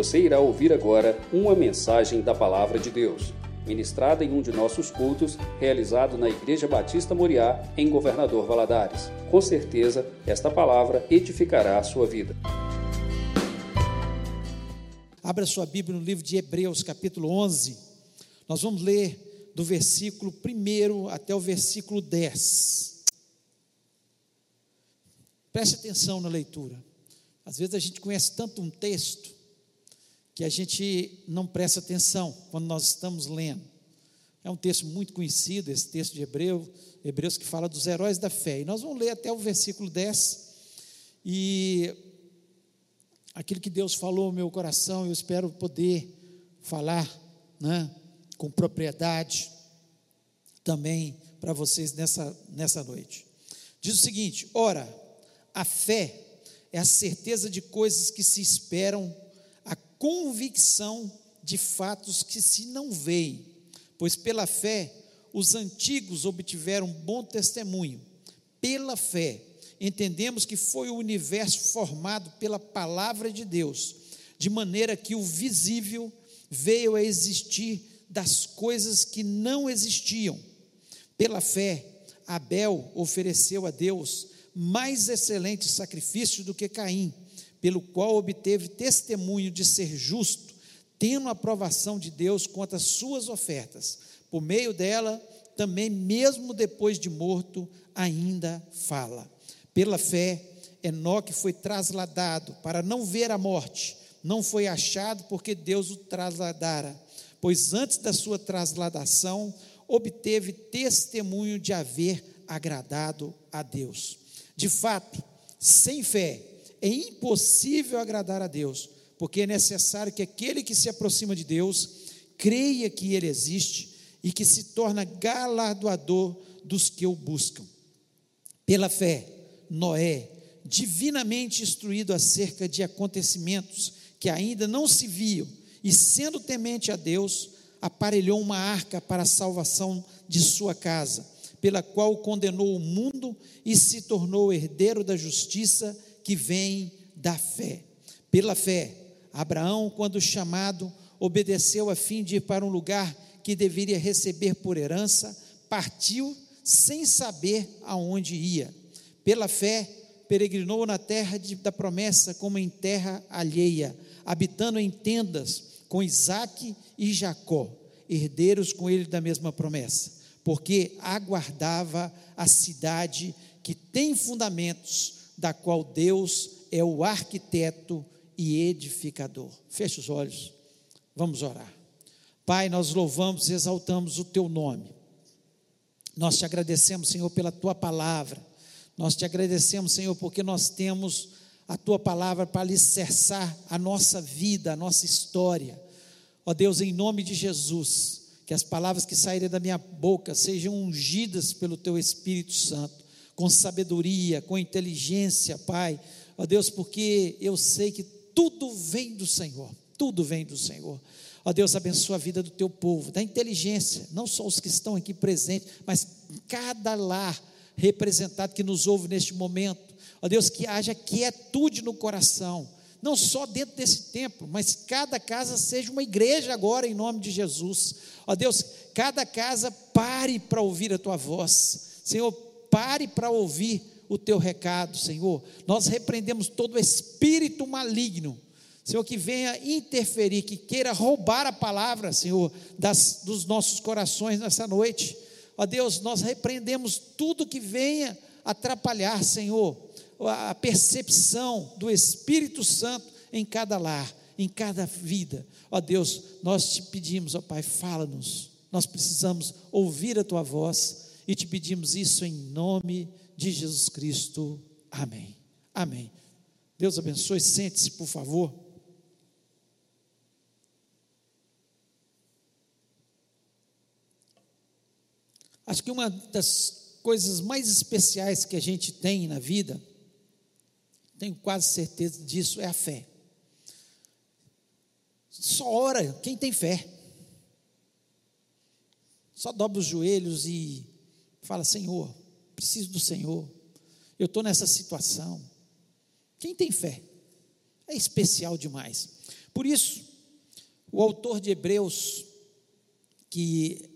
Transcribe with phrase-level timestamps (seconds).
[0.00, 3.34] Você irá ouvir agora uma mensagem da Palavra de Deus,
[3.66, 9.10] ministrada em um de nossos cultos, realizado na Igreja Batista Moriá, em Governador Valadares.
[9.30, 12.34] Com certeza, esta palavra edificará a sua vida.
[15.22, 17.76] Abra sua Bíblia no livro de Hebreus, capítulo 11.
[18.48, 23.04] Nós vamos ler do versículo 1 até o versículo 10.
[25.52, 26.82] Preste atenção na leitura.
[27.44, 29.39] Às vezes a gente conhece tanto um texto
[30.34, 33.62] que a gente não presta atenção quando nós estamos lendo.
[34.42, 36.66] É um texto muito conhecido, esse texto de Hebreu,
[37.04, 38.60] Hebreus que fala dos heróis da fé.
[38.60, 40.48] E nós vamos ler até o versículo 10.
[41.24, 41.94] E
[43.34, 46.16] aquilo que Deus falou no meu coração, eu espero poder
[46.62, 47.08] falar
[47.60, 47.94] né,
[48.38, 49.50] com propriedade
[50.64, 53.26] também para vocês nessa, nessa noite.
[53.80, 54.88] Diz o seguinte: ora,
[55.52, 56.18] a fé
[56.72, 59.14] é a certeza de coisas que se esperam
[60.00, 61.12] convicção
[61.44, 63.44] de fatos que se não veem,
[63.98, 64.90] pois pela fé
[65.30, 68.00] os antigos obtiveram bom testemunho.
[68.62, 69.42] Pela fé,
[69.78, 73.94] entendemos que foi o universo formado pela palavra de Deus,
[74.38, 76.10] de maneira que o visível
[76.50, 80.40] veio a existir das coisas que não existiam.
[81.18, 81.84] Pela fé,
[82.26, 87.12] Abel ofereceu a Deus mais excelente sacrifício do que Caim
[87.60, 90.54] pelo qual obteve testemunho de ser justo,
[90.98, 93.98] tendo a aprovação de Deus quanto às suas ofertas.
[94.30, 95.20] Por meio dela,
[95.56, 99.30] também, mesmo depois de morto, ainda fala.
[99.74, 100.42] Pela fé,
[100.82, 106.98] Enoque foi trasladado para não ver a morte, não foi achado porque Deus o trasladara,
[107.40, 109.52] pois antes da sua trasladação,
[109.86, 114.18] obteve testemunho de haver agradado a Deus.
[114.56, 115.22] De fato,
[115.58, 116.42] sem fé,
[116.80, 121.90] é impossível agradar a Deus, porque é necessário que aquele que se aproxima de Deus
[122.38, 123.90] creia que Ele existe
[124.22, 127.64] e que se torna galardoador dos que o buscam.
[128.64, 129.26] Pela fé,
[129.68, 130.30] Noé,
[130.64, 135.48] divinamente instruído acerca de acontecimentos que ainda não se viam,
[135.82, 137.50] e sendo temente a Deus,
[137.80, 141.26] aparelhou uma arca para a salvação de sua casa,
[141.60, 145.98] pela qual condenou o mundo e se tornou herdeiro da justiça
[146.30, 147.82] que vem da fé.
[148.30, 148.94] Pela fé,
[149.32, 154.76] Abraão, quando chamado, obedeceu a fim de ir para um lugar que deveria receber por
[154.76, 155.36] herança,
[155.68, 158.72] partiu sem saber aonde ia.
[159.24, 159.90] Pela fé,
[160.28, 166.76] peregrinou na terra de, da promessa como em terra alheia, habitando em tendas com Isaque
[166.96, 167.68] e Jacó,
[168.08, 170.12] herdeiros com ele da mesma promessa,
[170.44, 178.04] porque aguardava a cidade que tem fundamentos da qual Deus é o arquiteto
[178.36, 179.50] e edificador.
[179.70, 180.52] Feche os olhos,
[181.16, 181.72] vamos orar.
[182.44, 184.94] Pai, nós louvamos e exaltamos o teu nome.
[186.14, 188.44] Nós te agradecemos, Senhor, pela tua palavra.
[188.98, 191.30] Nós te agradecemos, Senhor, porque nós temos
[191.66, 195.80] a tua palavra para alicerçar a nossa vida, a nossa história.
[196.44, 200.74] Ó Deus, em nome de Jesus, que as palavras que saírem da minha boca sejam
[200.74, 202.99] ungidas pelo teu Espírito Santo
[203.40, 205.98] com sabedoria, com inteligência, Pai.
[206.36, 211.00] Ó Deus, porque eu sei que tudo vem do Senhor, tudo vem do Senhor.
[211.42, 214.94] Ó Deus, abençoa a vida do teu povo, da inteligência, não só os que estão
[214.94, 216.06] aqui presentes, mas
[216.48, 217.42] cada lar
[217.76, 219.94] representado que nos ouve neste momento.
[220.20, 222.68] Ó Deus, que haja quietude no coração,
[223.00, 227.30] não só dentro desse templo, mas cada casa seja uma igreja agora, em nome de
[227.30, 227.94] Jesus.
[228.26, 228.62] Ó Deus,
[228.92, 231.88] cada casa pare para ouvir a tua voz.
[232.04, 235.42] Senhor, pare para ouvir o teu recado, Senhor.
[235.66, 238.36] Nós repreendemos todo espírito maligno,
[238.84, 244.66] Senhor, que venha interferir, que queira roubar a palavra, Senhor, das, dos nossos corações nessa
[244.66, 245.16] noite.
[245.56, 249.76] Ó Deus, nós repreendemos tudo que venha atrapalhar, Senhor,
[250.18, 255.46] a percepção do Espírito Santo em cada lar, em cada vida.
[255.70, 258.50] Ó Deus, nós te pedimos, ó Pai, fala-nos.
[258.72, 264.60] Nós precisamos ouvir a tua voz e te pedimos isso em nome de Jesus Cristo.
[264.90, 265.36] Amém.
[265.72, 266.10] Amém.
[266.76, 267.40] Deus abençoe.
[267.40, 268.52] Sente-se, por favor.
[275.64, 279.80] Acho que uma das coisas mais especiais que a gente tem na vida,
[281.16, 283.06] tenho quase certeza disso, é a fé.
[285.30, 286.92] Só ora quem tem fé.
[289.32, 290.90] Só dobra os joelhos e
[291.42, 292.14] Fala, Senhor,
[292.54, 293.48] preciso do Senhor.
[294.18, 295.40] Eu estou nessa situação.
[296.38, 297.02] Quem tem fé?
[297.88, 299.08] É especial demais.
[299.52, 300.04] Por isso,
[300.92, 302.24] o autor de Hebreus,
[303.28, 303.90] que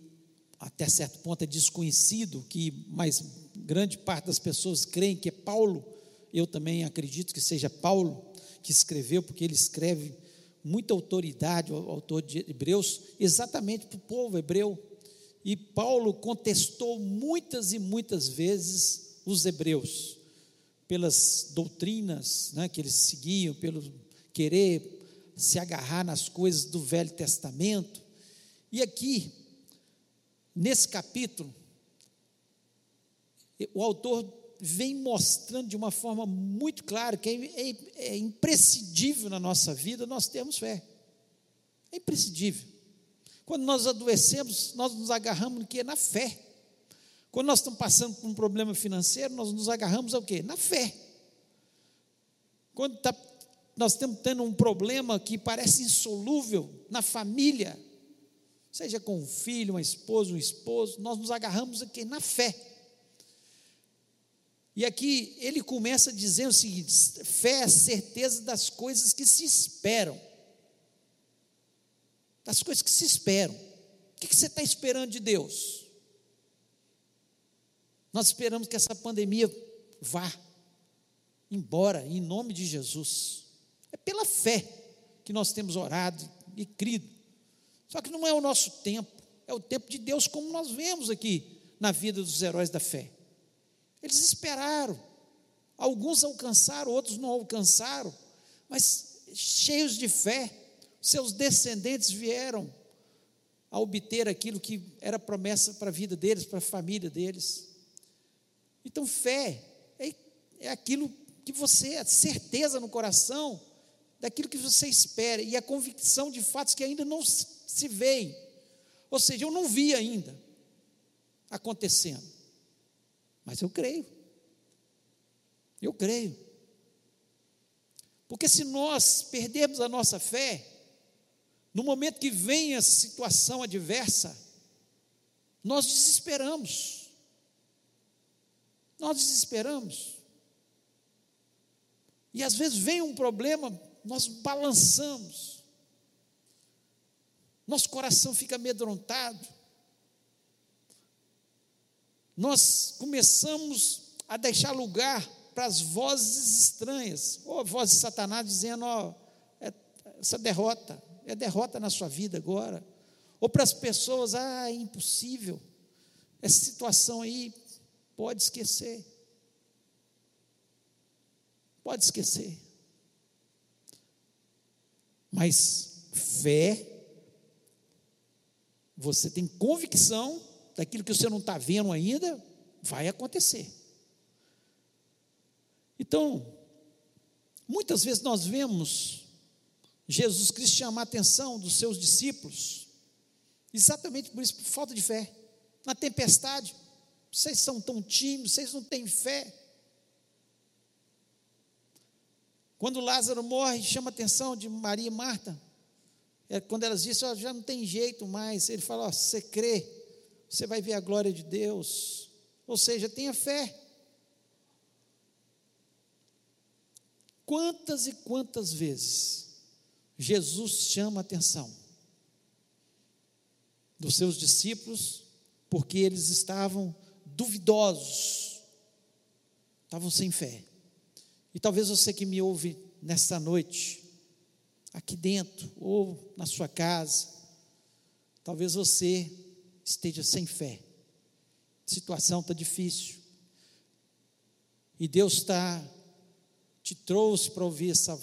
[0.59, 3.23] até certo ponto é desconhecido, que mais
[3.55, 5.85] grande parte das pessoas creem que é Paulo,
[6.33, 8.25] eu também acredito que seja Paulo
[8.63, 10.17] que escreveu, porque ele escreve
[10.65, 14.83] muita autoridade, o autor de Hebreus, exatamente para o povo hebreu.
[15.45, 20.17] E Paulo contestou muitas e muitas vezes os hebreus,
[20.89, 23.83] pelas doutrinas né, que eles seguiam, pelo
[24.33, 28.03] querer se agarrar nas coisas do Velho Testamento.
[28.73, 29.33] E aqui,
[30.55, 31.55] nesse capítulo,
[33.75, 37.77] o autor vem mostrando de uma forma muito clara que é, é,
[38.13, 40.83] é imprescindível na nossa vida nós termos fé.
[41.93, 42.74] É imprescindível.
[43.45, 45.85] Quando nós adoecemos, nós nos agarramos no que?
[45.85, 46.39] Na fé.
[47.31, 50.43] Quando nós estamos passando por um problema financeiro, nós nos agarramos ao quê?
[50.43, 50.95] Na fé.
[52.75, 53.15] Quando tá,
[53.77, 57.79] nós estamos tendo um problema que parece insolúvel na família,
[58.71, 62.55] seja com um filho, uma esposa, um esposo, nós nos agarramos aqui na fé.
[64.77, 69.45] E aqui ele começa dizendo o seguinte: fé é a certeza das coisas que se
[69.45, 70.21] esperam.
[72.45, 73.55] Das coisas que se esperam.
[73.55, 75.87] O que você está esperando de Deus?
[78.13, 79.51] Nós esperamos que essa pandemia
[80.01, 80.33] vá
[81.51, 83.45] embora, em nome de Jesus.
[83.91, 84.65] É pela fé
[85.25, 87.09] que nós temos orado e crido.
[87.89, 89.11] Só que não é o nosso tempo,
[89.47, 93.11] é o tempo de Deus, como nós vemos aqui na vida dos heróis da fé.
[94.03, 95.01] Eles esperaram.
[95.77, 98.15] Alguns alcançaram, outros não alcançaram,
[98.69, 100.53] mas cheios de fé,
[101.05, 102.73] seus descendentes vieram
[103.71, 107.69] a obter aquilo que era promessa para a vida deles, para a família deles.
[108.83, 109.63] Então, fé
[109.99, 110.15] é,
[110.61, 111.13] é aquilo
[111.45, 113.61] que você, a certeza no coração
[114.19, 118.35] daquilo que você espera e a convicção de fatos que ainda não se veem.
[119.11, 120.35] Ou seja, eu não vi ainda
[121.51, 122.25] acontecendo.
[123.45, 124.07] Mas eu creio.
[125.83, 126.35] Eu creio.
[128.27, 130.74] Porque se nós perdermos a nossa fé,
[131.75, 134.35] no momento que vem a situação adversa,
[135.63, 137.11] nós desesperamos.
[138.99, 140.17] Nós desesperamos.
[142.33, 145.63] E às vezes vem um problema, nós balançamos.
[147.67, 149.55] Nosso coração fica amedrontado
[152.37, 155.25] nós começamos a deixar lugar
[155.55, 159.15] para as vozes estranhas, ou a voz de Satanás dizendo: ó,
[159.61, 159.73] é,
[160.21, 162.85] essa derrota, é derrota na sua vida agora,
[163.41, 165.61] ou para as pessoas: ah, é impossível,
[166.41, 167.53] essa situação aí,
[168.17, 169.05] pode esquecer,
[171.83, 172.59] pode esquecer,
[175.31, 176.87] mas fé,
[178.97, 180.41] você tem convicção
[180.77, 182.43] daquilo que você não está vendo ainda,
[182.83, 183.73] vai acontecer.
[185.99, 186.55] Então,
[187.67, 189.24] muitas vezes nós vemos
[190.09, 192.89] Jesus Cristo chamar a atenção dos seus discípulos,
[193.73, 195.33] exatamente por isso, por falta de fé.
[195.85, 196.75] Na tempestade,
[197.33, 199.53] vocês são tão tímidos, vocês não têm fé.
[202.79, 205.59] Quando Lázaro morre, chama a atenção de Maria e Marta.
[206.49, 208.69] É quando elas dizem, oh, já não tem jeito mais.
[208.69, 209.87] Ele fala, oh, você crê,
[210.49, 212.31] você vai ver a glória de Deus.
[212.67, 213.75] Ou seja, tenha fé.
[217.47, 219.44] Quantas e quantas vezes
[220.19, 221.71] Jesus chama a atenção
[223.99, 225.25] dos seus discípulos,
[225.69, 226.95] porque eles estavam
[227.25, 228.63] duvidosos,
[229.85, 230.65] estavam sem fé.
[231.55, 234.03] E talvez você que me ouve nesta noite,
[234.93, 237.29] aqui dentro, ou na sua casa,
[238.43, 239.31] talvez você
[239.85, 240.81] esteja sem fé.
[241.87, 243.17] A situação está difícil.
[244.99, 245.83] E Deus está
[246.83, 248.17] te trouxe para ouvir essa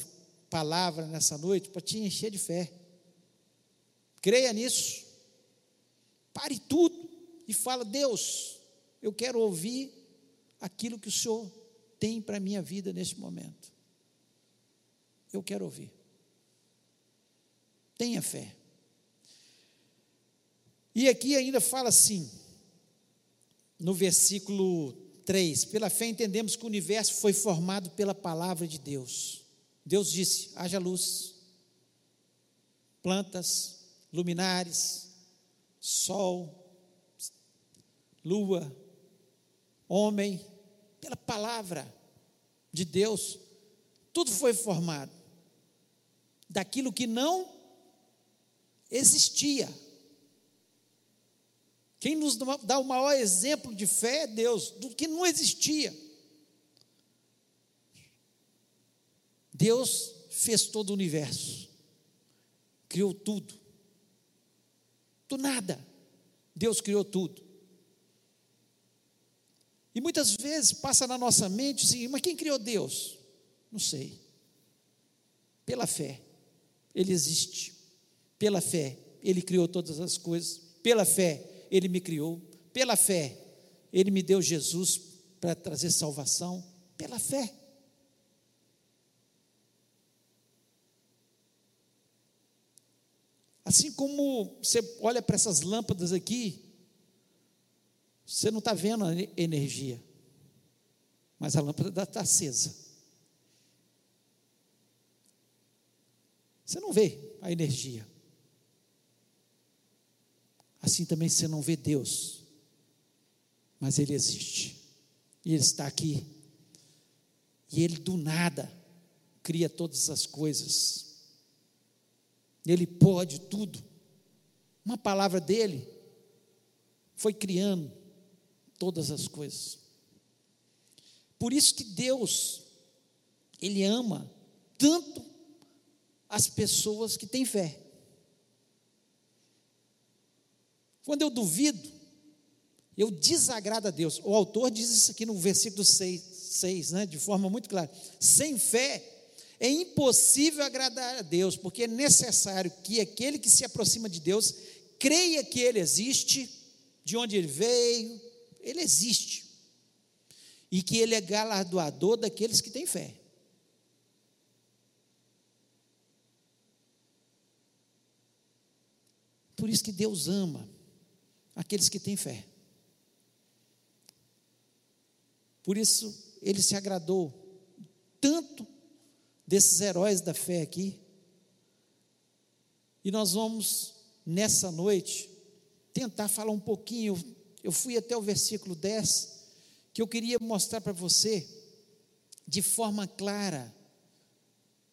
[0.52, 2.72] palavra nessa noite para te encher de fé.
[4.22, 5.04] Creia nisso.
[6.34, 7.10] Pare tudo
[7.48, 8.60] e fala: Deus,
[9.02, 9.92] eu quero ouvir
[10.60, 11.50] aquilo que o Senhor
[11.98, 13.72] tem para a minha vida neste momento.
[15.32, 15.92] Eu quero ouvir.
[17.98, 18.54] Tenha fé.
[20.94, 22.30] E aqui ainda fala assim,
[23.80, 24.92] no versículo
[25.26, 29.41] 3: Pela fé entendemos que o universo foi formado pela palavra de Deus.
[29.86, 31.36] Deus disse: haja luz,
[33.02, 33.80] plantas,
[34.14, 35.10] luminares,
[35.80, 36.64] sol,
[38.24, 38.76] lua,
[39.88, 40.46] homem,
[41.00, 41.92] pela palavra
[42.72, 43.40] de Deus,
[44.14, 45.12] tudo foi formado.
[46.52, 47.50] daquilo que não
[48.90, 49.70] existia.
[52.00, 55.96] Quem nos dá o maior exemplo de fé é Deus, do que não existia.
[59.62, 61.70] Deus fez todo o universo,
[62.90, 63.54] criou tudo,
[65.30, 65.80] do nada,
[66.56, 67.44] Deus criou tudo.
[69.94, 73.20] E muitas vezes passa na nossa mente assim, mas quem criou Deus?
[73.72, 74.20] Não sei.
[75.64, 76.22] Pela fé,
[76.96, 77.76] Ele existe.
[78.40, 80.60] Pela fé, Ele criou todas as coisas.
[80.82, 82.42] Pela fé, Ele me criou.
[82.74, 83.38] Pela fé,
[83.94, 85.00] Ele me deu Jesus
[85.40, 86.64] para trazer salvação.
[86.98, 87.61] Pela fé.
[93.72, 96.62] Assim como você olha para essas lâmpadas aqui,
[98.26, 100.04] você não está vendo a energia,
[101.40, 102.76] mas a lâmpada está acesa.
[106.66, 108.06] Você não vê a energia.
[110.82, 112.44] Assim também você não vê Deus,
[113.80, 114.84] mas Ele existe,
[115.46, 116.28] e Ele está aqui,
[117.72, 118.70] e Ele do nada
[119.42, 121.11] cria todas as coisas.
[122.66, 123.84] Ele pode tudo.
[124.86, 125.88] Uma palavra dele
[127.16, 127.92] foi criando
[128.78, 129.80] todas as coisas.
[131.38, 132.62] Por isso que Deus,
[133.62, 134.32] Ele ama
[134.78, 135.24] tanto
[136.30, 137.78] as pessoas que têm fé.
[141.04, 141.92] Quando eu duvido,
[142.98, 144.22] eu desagrado a Deus.
[144.24, 147.92] O autor diz isso aqui no versículo 6, 6 né, de forma muito clara.
[148.20, 149.21] Sem fé,
[149.62, 154.56] é impossível agradar a Deus, porque é necessário que aquele que se aproxima de Deus
[154.98, 156.50] creia que Ele existe,
[157.06, 158.20] de onde Ele veio,
[158.60, 159.46] Ele existe,
[160.72, 163.14] e que Ele é galardoador daqueles que têm fé.
[169.56, 170.68] Por isso que Deus ama
[171.56, 172.48] aqueles que têm fé.
[175.62, 177.32] Por isso ele se agradou
[178.20, 178.66] tanto
[179.52, 180.98] desses heróis da fé aqui.
[183.04, 185.30] E nós vamos, nessa noite,
[185.94, 187.22] tentar falar um pouquinho.
[187.62, 189.42] Eu fui até o versículo 10,
[189.94, 191.46] que eu queria mostrar para você,
[192.48, 193.76] de forma clara,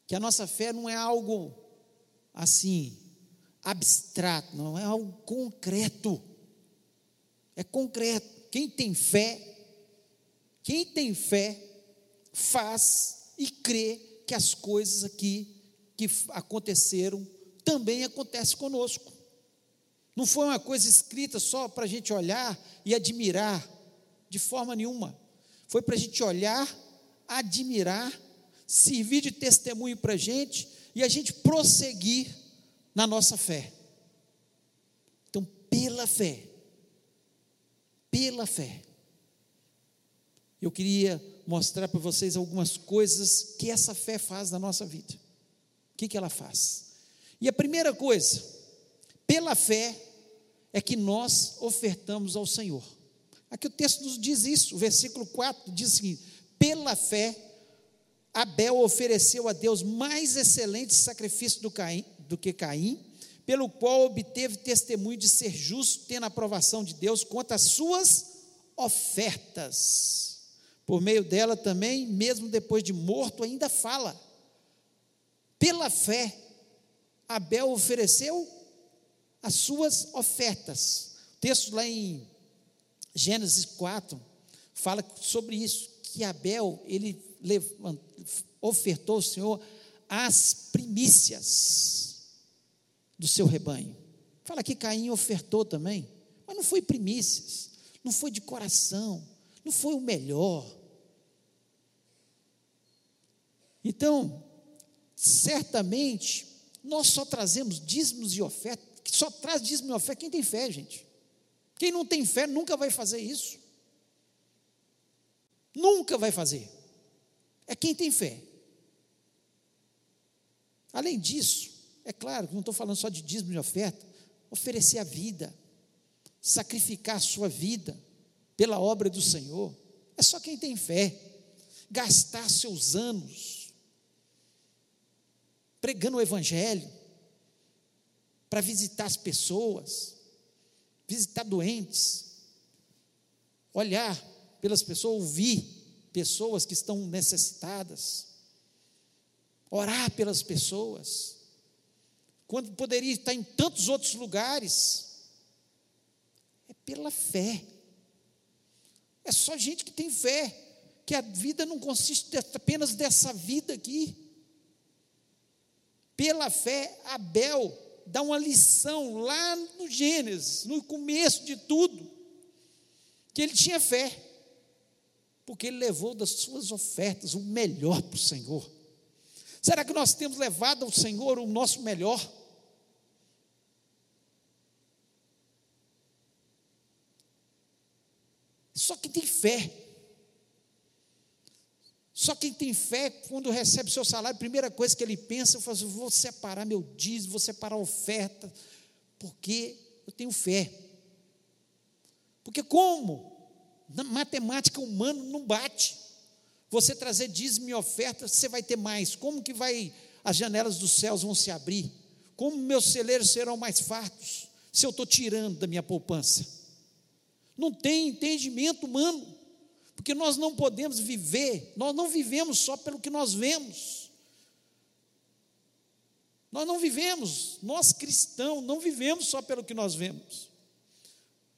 [0.09, 1.55] que a nossa fé não é algo
[2.35, 2.99] assim,
[3.63, 6.21] abstrato, não é algo concreto.
[7.55, 8.49] É concreto.
[8.51, 9.41] Quem tem fé,
[10.65, 11.57] quem tem fé,
[12.33, 15.49] faz e crê que as coisas aqui
[15.97, 17.27] que aconteceram
[17.65, 19.11] também acontecem conosco.
[20.15, 23.67] Não foi uma coisa escrita só para a gente olhar e admirar,
[24.29, 25.19] de forma nenhuma.
[25.67, 26.69] Foi para a gente olhar,
[27.27, 28.13] admirar,
[28.67, 32.29] servir de testemunho para a gente e a gente prosseguir
[32.95, 33.73] na nossa fé.
[35.31, 36.45] Então, pela fé,
[38.11, 38.83] pela fé,
[40.61, 41.19] eu queria
[41.49, 45.15] mostrar para vocês algumas coisas que essa fé faz na nossa vida.
[45.15, 46.85] O que, que ela faz?
[47.41, 48.43] E a primeira coisa,
[49.27, 49.99] pela fé,
[50.75, 52.83] é que nós ofertamos ao Senhor.
[53.51, 56.23] Aqui o texto nos diz isso, o versículo 4 diz o seguinte:
[56.59, 57.35] pela fé,
[58.35, 63.03] Abel ofereceu a Deus mais excelente sacrifício do, Caim, do que Caim,
[63.47, 68.27] pelo qual obteve testemunho de ser justo, tendo a aprovação de Deus quanto às suas
[68.77, 70.28] ofertas.
[70.89, 74.19] Por meio dela também, mesmo depois de morto, ainda fala.
[75.59, 76.35] Pela fé,
[77.29, 78.49] Abel ofereceu
[79.43, 81.13] as suas ofertas.
[81.37, 82.27] O texto lá em
[83.15, 84.19] Gênesis 4
[84.73, 87.23] fala sobre isso, que Abel, ele
[88.59, 89.61] ofertou ao Senhor
[90.09, 92.29] as primícias
[93.19, 93.95] do seu rebanho.
[94.43, 96.09] Fala que Caim ofertou também,
[96.47, 99.23] mas não foi primícias, não foi de coração,
[99.63, 100.78] não foi o melhor,
[103.89, 104.45] então,
[105.17, 106.47] certamente,
[106.85, 111.07] nós só trazemos dízimos e ofertas, só traz dízimo e oferta quem tem fé, gente.
[111.79, 113.59] Quem não tem fé nunca vai fazer isso.
[115.75, 116.71] Nunca vai fazer.
[117.67, 118.43] É quem tem fé.
[120.93, 121.71] Além disso,
[122.05, 124.07] é claro que não estou falando só de dízimo e oferta,
[124.51, 125.57] oferecer a vida,
[126.43, 127.99] sacrificar a sua vida
[128.55, 129.75] pela obra do Senhor.
[130.15, 131.19] É só quem tem fé.
[131.91, 133.58] Gastar seus anos
[135.81, 136.89] pregando o Evangelho,
[138.51, 140.17] para visitar as pessoas,
[141.07, 142.27] visitar doentes,
[143.73, 144.17] olhar
[144.61, 145.79] pelas pessoas, ouvir
[146.13, 148.29] pessoas que estão necessitadas,
[149.71, 151.37] orar pelas pessoas.
[152.47, 155.07] quando poderia estar em tantos outros lugares?
[156.67, 157.63] É pela fé.
[159.23, 160.49] É só gente que tem fé,
[161.05, 164.28] que a vida não consiste apenas dessa vida aqui.
[166.19, 167.73] Pela fé, Abel
[168.05, 172.11] dá uma lição lá no Gênesis, no começo de tudo,
[173.33, 174.21] que ele tinha fé,
[175.47, 178.69] porque ele levou das suas ofertas o melhor para o Senhor.
[179.63, 182.21] Será que nós temos levado ao Senhor o nosso melhor?
[188.75, 189.88] Só quem tem fé.
[192.21, 195.61] Só quem tem fé, quando recebe seu salário, a primeira coisa que ele pensa, eu
[195.61, 198.53] faço, vou separar meu dízimo, vou separar a oferta,
[199.21, 200.69] porque eu tenho fé.
[202.43, 203.49] Porque como?
[203.89, 205.97] Na matemática humana não bate.
[206.69, 209.15] Você trazer dízimo e oferta, você vai ter mais.
[209.15, 209.95] Como que vai
[210.25, 211.89] as janelas dos céus vão se abrir?
[212.35, 216.45] Como meus celeiros serão mais fartos se eu estou tirando da minha poupança?
[217.57, 219.38] Não tem entendimento humano,
[219.99, 224.13] porque nós não podemos viver, nós não vivemos só pelo que nós vemos.
[226.53, 230.51] Nós não vivemos, nós cristãos, não vivemos só pelo que nós vemos.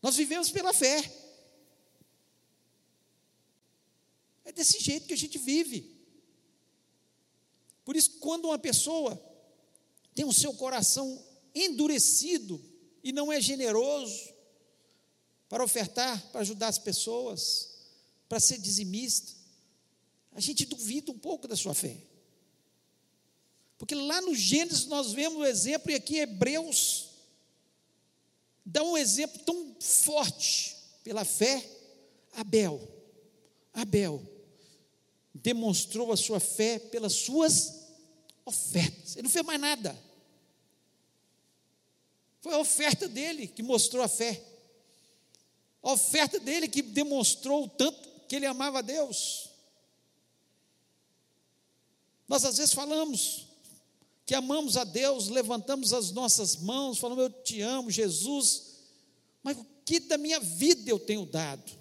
[0.01, 1.03] Nós vivemos pela fé.
[4.47, 6.01] É desse jeito que a gente vive.
[7.85, 9.23] Por isso, quando uma pessoa
[10.15, 11.23] tem o seu coração
[11.55, 12.59] endurecido
[13.05, 14.33] e não é generoso
[15.47, 17.70] para ofertar, para ajudar as pessoas,
[18.31, 19.33] para ser dizimista,
[20.31, 21.97] a gente duvida um pouco da sua fé.
[23.77, 27.09] Porque lá no Gênesis nós vemos o exemplo, e aqui Hebreus
[28.65, 31.69] dá um exemplo tão forte pela fé,
[32.35, 32.81] Abel.
[33.75, 34.23] Abel
[35.35, 37.81] demonstrou a sua fé pelas suas
[38.45, 39.17] ofertas.
[39.17, 40.01] Ele não fez mais nada.
[42.41, 44.41] Foi a oferta dele que mostrou a fé.
[45.83, 49.51] A oferta dele que demonstrou o tanto que ele amava a Deus.
[52.29, 53.49] Nós às vezes falamos
[54.25, 58.77] que amamos a Deus, levantamos as nossas mãos, falamos eu te amo, Jesus,
[59.43, 61.73] mas o que da minha vida eu tenho dado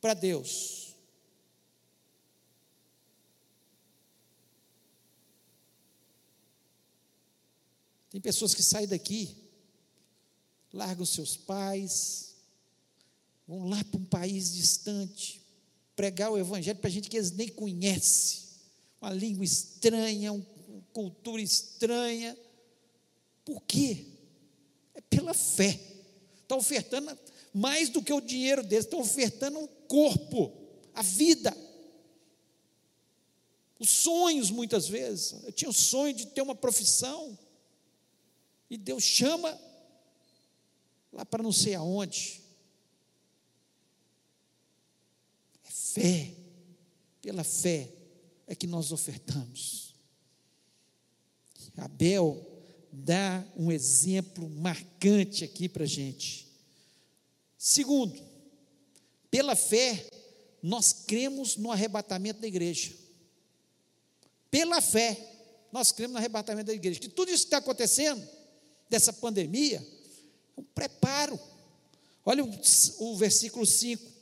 [0.00, 0.94] para Deus?
[8.10, 9.36] Tem pessoas que saem daqui,
[10.72, 12.27] largam seus pais,
[13.48, 15.42] vão lá para um país distante,
[15.96, 18.40] pregar o evangelho para gente que eles nem conhecem,
[19.00, 20.44] uma língua estranha, uma
[20.92, 22.36] cultura estranha.
[23.44, 24.04] Por quê?
[24.94, 25.80] É pela fé.
[26.42, 27.18] Está ofertando
[27.54, 30.52] mais do que o dinheiro deles, está ofertando um corpo,
[30.94, 31.56] a vida.
[33.78, 35.42] Os sonhos, muitas vezes.
[35.44, 37.38] Eu tinha o sonho de ter uma profissão.
[38.68, 39.58] E Deus chama
[41.12, 42.42] lá para não sei aonde.
[45.64, 46.34] É fé,
[47.20, 47.90] pela fé
[48.46, 49.94] é que nós ofertamos.
[51.76, 52.44] Abel
[52.90, 56.48] dá um exemplo marcante aqui para a gente.
[57.56, 58.20] Segundo,
[59.30, 60.06] pela fé,
[60.62, 62.92] nós cremos no arrebatamento da igreja.
[64.50, 65.16] Pela fé,
[65.70, 66.98] nós cremos no arrebatamento da igreja.
[66.98, 68.26] Que tudo isso que está acontecendo
[68.88, 69.86] dessa pandemia,
[70.56, 71.38] um preparo.
[72.24, 72.50] Olha o,
[72.98, 74.17] o versículo 5.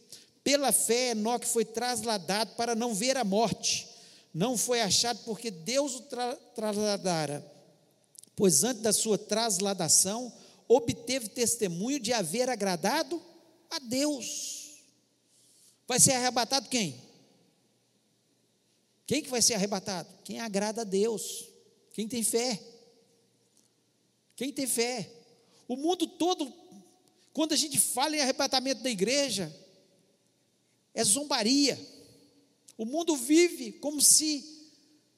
[0.46, 3.88] Pela fé, Enoque foi trasladado para não ver a morte.
[4.32, 7.44] Não foi achado porque Deus o tra trasladara.
[8.36, 10.32] Pois antes da sua trasladação,
[10.68, 13.20] obteve testemunho de haver agradado
[13.68, 14.84] a Deus.
[15.84, 17.02] Vai ser arrebatado quem?
[19.04, 20.08] Quem que vai ser arrebatado?
[20.22, 21.48] Quem agrada a Deus.
[21.92, 22.62] Quem tem fé.
[24.36, 25.10] Quem tem fé.
[25.66, 26.52] O mundo todo,
[27.32, 29.52] quando a gente fala em arrebatamento da igreja,
[30.96, 31.78] é zombaria.
[32.76, 34.44] O mundo vive como se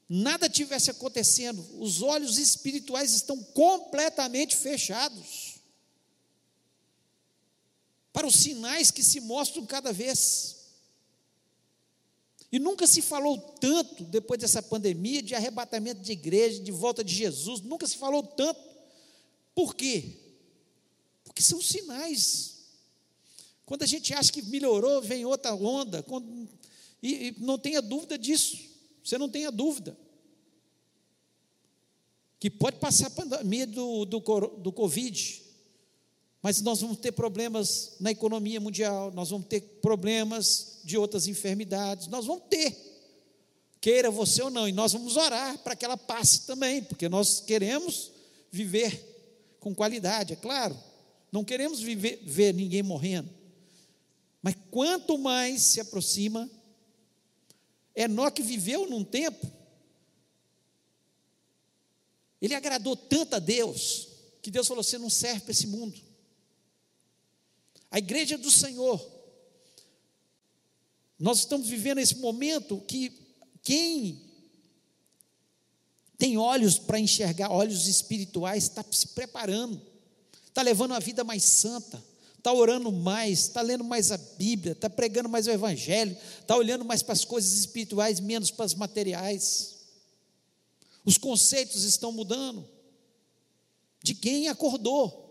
[0.09, 1.65] nada tivesse acontecendo.
[1.81, 5.55] Os olhos espirituais estão completamente fechados
[8.13, 10.57] para os sinais que se mostram cada vez.
[12.51, 17.15] E nunca se falou tanto, depois dessa pandemia, de arrebatamento de igreja, de volta de
[17.15, 18.69] Jesus, nunca se falou tanto
[19.55, 20.17] por quê?
[21.25, 22.58] Porque são sinais.
[23.69, 26.03] Quando a gente acha que melhorou, vem outra onda.
[26.03, 26.49] Quando,
[27.03, 28.57] e, e não tenha dúvida disso.
[29.05, 29.95] Você não tenha dúvida.
[32.41, 34.21] Que pode passar a pandemia do, do,
[34.57, 35.43] do Covid,
[36.43, 42.07] mas nós vamos ter problemas na economia mundial, nós vamos ter problemas de outras enfermidades,
[42.07, 42.75] nós vamos ter.
[43.83, 47.41] queira você ou não, e nós vamos orar para que ela passe também, porque nós
[47.41, 48.13] queremos
[48.51, 50.75] viver com qualidade, é claro.
[51.31, 53.37] Não queremos viver, ver ninguém morrendo.
[54.43, 56.49] Mas quanto mais se aproxima,
[57.95, 59.51] Enoque viveu num tempo,
[62.41, 64.09] ele agradou tanto a Deus,
[64.41, 66.01] que Deus falou: você não serve para esse mundo.
[67.91, 69.01] A igreja do Senhor,
[71.19, 73.11] nós estamos vivendo esse momento que
[73.63, 74.29] quem
[76.17, 79.81] tem olhos para enxergar, olhos espirituais, está se preparando,
[80.47, 82.03] está levando uma vida mais santa,
[82.49, 86.85] está orando mais, está lendo mais a Bíblia, está pregando mais o Evangelho, está olhando
[86.85, 89.77] mais para as coisas espirituais, menos para as materiais.
[91.05, 92.67] Os conceitos estão mudando.
[94.03, 95.27] De quem acordou.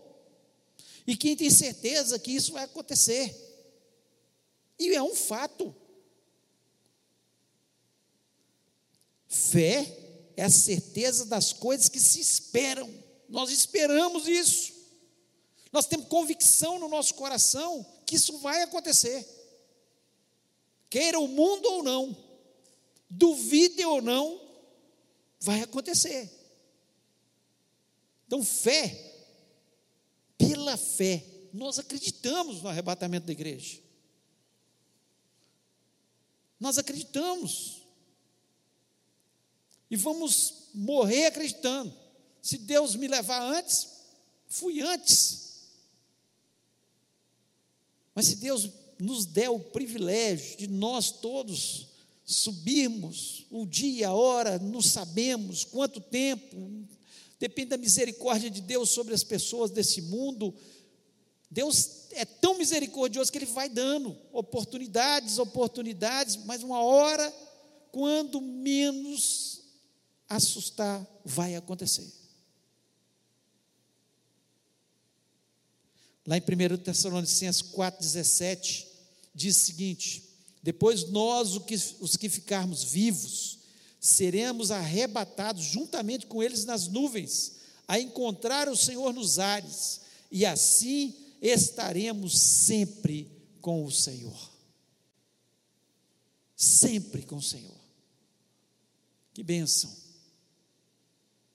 [1.06, 3.34] E quem tem certeza que isso vai acontecer.
[4.78, 5.74] E é um fato.
[9.26, 12.88] Fé é a certeza das coisas que se esperam.
[13.28, 14.77] Nós esperamos isso.
[15.72, 19.26] Nós temos convicção no nosso coração que isso vai acontecer.
[20.88, 22.16] Queira o mundo ou não,
[23.10, 24.40] duvide ou não,
[25.40, 26.30] vai acontecer.
[28.26, 29.16] Então, fé,
[30.36, 33.82] pela fé, nós acreditamos no arrebatamento da igreja.
[36.58, 37.82] Nós acreditamos.
[39.90, 41.94] E vamos morrer acreditando.
[42.42, 43.88] Se Deus me levar antes,
[44.46, 45.47] fui antes.
[48.18, 51.86] Mas se Deus nos der o privilégio de nós todos
[52.24, 56.84] subirmos o dia, a hora, não sabemos quanto tempo,
[57.38, 60.52] depende da misericórdia de Deus sobre as pessoas desse mundo.
[61.48, 67.32] Deus é tão misericordioso que Ele vai dando oportunidades, oportunidades, mas uma hora,
[67.92, 69.60] quando menos
[70.28, 72.17] assustar, vai acontecer.
[76.28, 78.84] Lá em 1 Tessalonicenses 4,17,
[79.34, 80.24] diz o seguinte:
[80.62, 81.58] Depois nós,
[82.00, 83.60] os que ficarmos vivos,
[83.98, 87.54] seremos arrebatados juntamente com eles nas nuvens,
[87.88, 94.50] a encontrar o Senhor nos ares, e assim estaremos sempre com o Senhor.
[96.54, 97.80] Sempre com o Senhor.
[99.32, 99.90] Que bênção.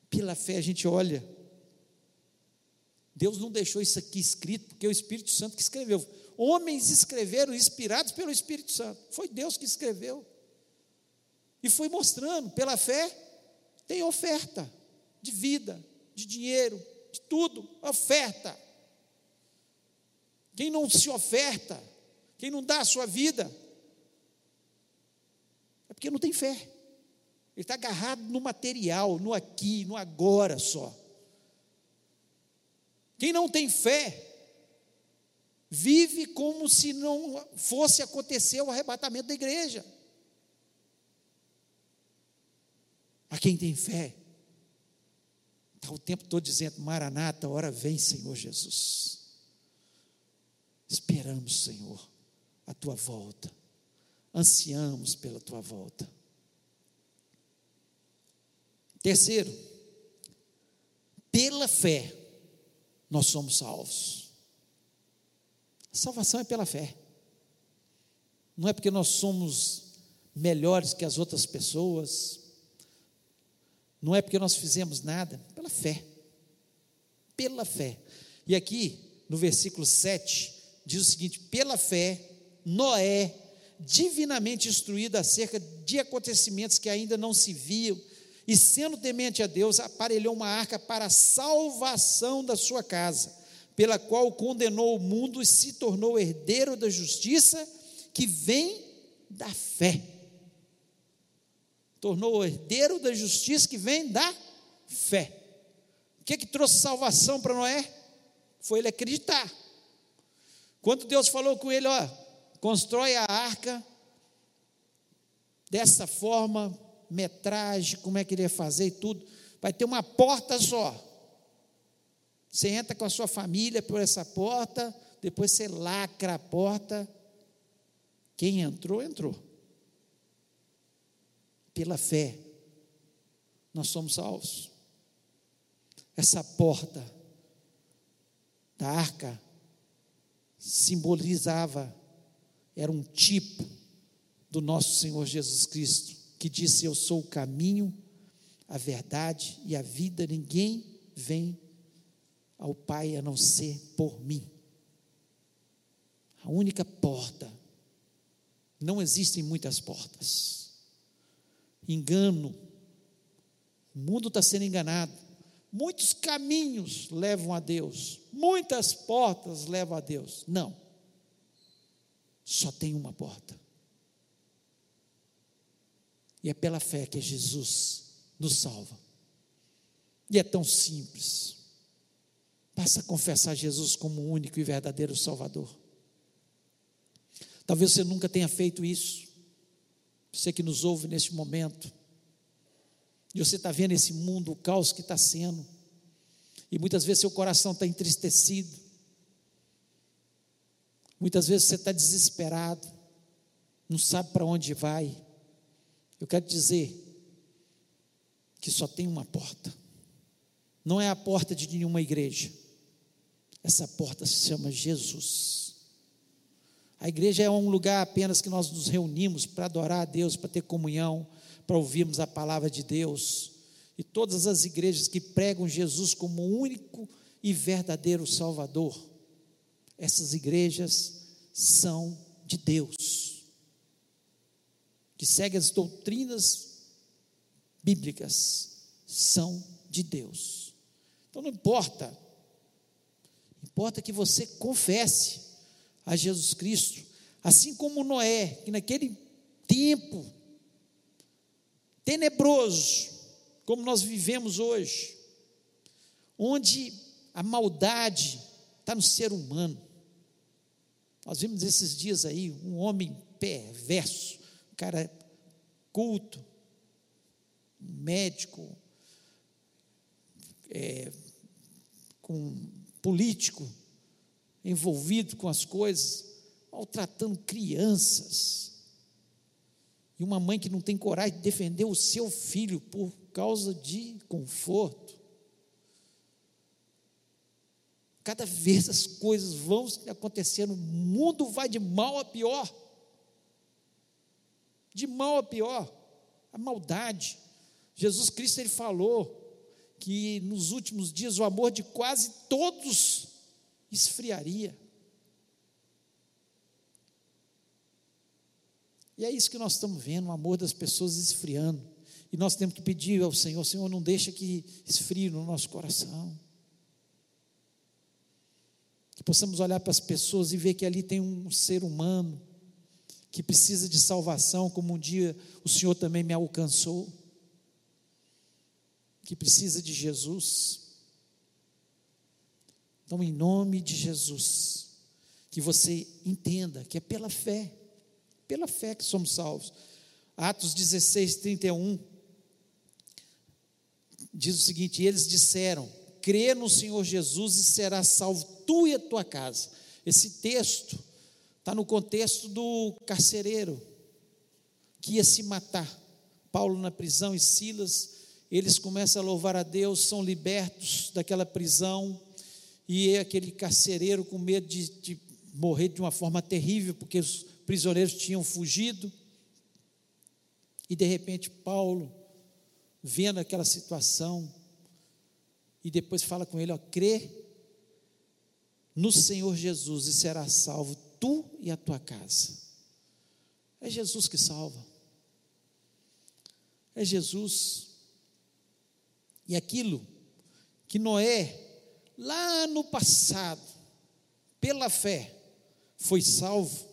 [0.09, 1.23] Pela fé a gente olha.
[3.15, 6.05] Deus não deixou isso aqui escrito, porque é o Espírito Santo que escreveu.
[6.35, 8.99] Homens escreveram inspirados pelo Espírito Santo.
[9.11, 10.25] Foi Deus que escreveu.
[11.61, 13.09] E foi mostrando, pela fé,
[13.87, 14.69] tem oferta
[15.21, 15.83] de vida,
[16.15, 16.77] de dinheiro,
[17.11, 18.57] de tudo, oferta.
[20.55, 21.81] Quem não se oferta,
[22.37, 23.49] quem não dá a sua vida,
[25.87, 26.51] é porque não tem fé.
[27.55, 31.02] Ele está agarrado no material, no aqui, no agora só.
[33.17, 34.33] Quem não tem fé,
[35.69, 39.85] vive como se não fosse acontecer o arrebatamento da igreja.
[43.29, 44.15] Mas quem tem fé,
[45.75, 49.23] está o tempo todo dizendo: Maranata, hora vem, Senhor Jesus.
[50.87, 52.07] Esperamos, Senhor,
[52.67, 53.51] a tua volta,
[54.33, 56.07] ansiamos pela tua volta.
[59.01, 59.51] Terceiro,
[61.31, 62.15] pela fé,
[63.13, 64.31] nós somos salvos.
[65.93, 66.95] A salvação é pela fé.
[68.57, 69.83] Não é porque nós somos
[70.35, 72.39] melhores que as outras pessoas,
[74.01, 76.03] não é porque nós fizemos nada, pela fé.
[77.37, 77.99] Pela fé.
[78.47, 78.99] E aqui,
[79.29, 80.51] no versículo 7,
[80.83, 82.19] diz o seguinte: pela fé,
[82.65, 83.31] Noé,
[83.79, 88.01] divinamente instruído acerca de acontecimentos que ainda não se viam,
[88.47, 93.33] e sendo temente a Deus, aparelhou uma arca para a salvação da sua casa,
[93.75, 97.67] pela qual condenou o mundo e se tornou herdeiro da justiça
[98.13, 98.83] que vem
[99.29, 100.01] da fé.
[101.99, 104.35] Tornou herdeiro da justiça que vem da
[104.87, 105.39] fé.
[106.19, 107.89] O que, que trouxe salvação para Noé?
[108.59, 109.51] Foi ele acreditar.
[110.81, 112.07] Quando Deus falou com ele, ó,
[112.59, 113.83] constrói a arca
[115.69, 116.77] dessa forma,
[117.13, 119.25] metragem, como é que ele ia fazer e tudo.
[119.61, 120.93] Vai ter uma porta só.
[122.49, 127.07] Você entra com a sua família por essa porta, depois você lacra a porta.
[128.35, 129.35] Quem entrou, entrou.
[131.73, 132.37] Pela fé,
[133.73, 134.69] nós somos salvos.
[136.15, 137.03] Essa porta
[138.77, 139.41] da arca
[140.59, 141.93] simbolizava,
[142.75, 143.67] era um tipo
[144.49, 147.97] do nosso Senhor Jesus Cristo que disse: Eu sou o caminho,
[148.67, 150.83] a verdade e a vida, ninguém
[151.15, 151.57] vem
[152.57, 154.45] ao Pai a não ser por mim.
[156.43, 157.49] A única porta.
[158.77, 160.73] Não existem muitas portas.
[161.87, 162.53] Engano.
[163.95, 165.13] O mundo está sendo enganado.
[165.71, 168.19] Muitos caminhos levam a Deus.
[168.33, 170.43] Muitas portas levam a Deus.
[170.45, 170.75] Não.
[172.43, 173.62] Só tem uma porta.
[176.43, 178.03] E é pela fé que Jesus
[178.37, 178.99] nos salva.
[180.29, 181.57] E é tão simples.
[182.75, 185.69] Passa a confessar Jesus como o único e verdadeiro Salvador.
[187.65, 189.27] Talvez você nunca tenha feito isso.
[190.31, 191.91] Você que nos ouve neste momento.
[193.33, 195.65] E você está vendo esse mundo, o caos que está sendo.
[196.71, 198.75] E muitas vezes seu coração está entristecido.
[201.19, 202.87] Muitas vezes você está desesperado.
[203.87, 205.15] Não sabe para onde vai.
[206.23, 206.97] Eu quero dizer
[208.61, 209.73] que só tem uma porta.
[210.85, 212.49] Não é a porta de nenhuma igreja.
[213.61, 215.75] Essa porta se chama Jesus.
[216.97, 220.47] A igreja é um lugar apenas que nós nos reunimos para adorar a Deus, para
[220.47, 221.27] ter comunhão,
[221.67, 223.51] para ouvirmos a palavra de Deus.
[223.97, 227.05] E todas as igrejas que pregam Jesus como único
[227.43, 228.97] e verdadeiro Salvador,
[229.97, 231.15] essas igrejas
[231.51, 232.95] são de Deus,
[235.23, 236.81] que seguem as doutrinas
[237.81, 240.73] bíblicas, são de Deus.
[241.29, 242.21] Então não importa
[243.63, 245.39] Importa que você confesse
[246.05, 247.01] a Jesus Cristo,
[247.41, 249.17] assim como Noé, que naquele
[249.65, 250.25] tempo
[252.03, 253.09] tenebroso,
[253.65, 255.17] como nós vivemos hoje,
[256.37, 256.93] onde
[257.33, 258.39] a maldade
[258.81, 259.81] está no ser humano.
[261.25, 264.39] Nós vimos esses dias aí um homem perverso,
[264.75, 265.11] cara
[265.91, 266.43] culto,
[267.79, 268.75] médico,
[270.69, 271.11] é,
[272.21, 272.55] com
[273.01, 273.69] político
[274.63, 276.25] envolvido com as coisas,
[276.71, 278.71] maltratando crianças.
[280.19, 284.19] E uma mãe que não tem coragem de defender o seu filho por causa de
[284.27, 285.21] conforto.
[288.23, 292.73] Cada vez as coisas vão acontecendo, o mundo vai de mal a pior.
[294.93, 295.91] De mal a pior.
[296.51, 297.37] A maldade.
[297.95, 299.43] Jesus Cristo ele falou:
[300.03, 303.29] que nos últimos dias o amor de quase todos
[303.89, 304.77] esfriaria.
[309.17, 311.81] E é isso que nós estamos vendo, o amor das pessoas esfriando.
[312.33, 316.37] E nós temos que pedir ao Senhor, Senhor, não deixa que esfrie no nosso coração.
[319.15, 322.41] Que possamos olhar para as pessoas e ver que ali tem um ser humano
[323.33, 327.11] que precisa de salvação, como um dia o Senhor também me alcançou
[329.25, 330.81] que precisa de Jesus.
[333.05, 334.89] Então, em nome de Jesus,
[335.49, 337.73] que você entenda que é pela fé,
[338.47, 339.73] pela fé que somos salvos.
[340.37, 341.97] Atos 16, 31
[344.31, 345.91] diz o seguinte: eles disseram:
[346.21, 349.71] crê no Senhor Jesus e será salvo tu e a tua casa.
[350.05, 351.12] Esse texto
[351.63, 353.81] está no contexto do carcereiro
[354.99, 355.89] que ia se matar.
[356.51, 358.13] Paulo na prisão e Silas
[358.51, 362.21] eles começam a louvar a Deus, são libertos daquela prisão,
[362.87, 365.19] e é aquele carcereiro com medo de, de
[365.55, 369.11] morrer de uma forma terrível, porque os prisioneiros tinham fugido.
[370.87, 372.13] E de repente Paulo,
[373.01, 374.53] vendo aquela situação,
[375.81, 377.31] e depois fala com ele: ó, crê
[378.95, 382.59] no Senhor Jesus e será salvo tu e a tua casa.
[383.79, 384.85] É Jesus que salva.
[386.93, 387.91] É Jesus.
[389.47, 390.05] E aquilo
[390.85, 391.57] que Noé,
[392.17, 393.61] lá no passado,
[394.59, 395.33] pela fé,
[395.95, 396.89] foi salvo,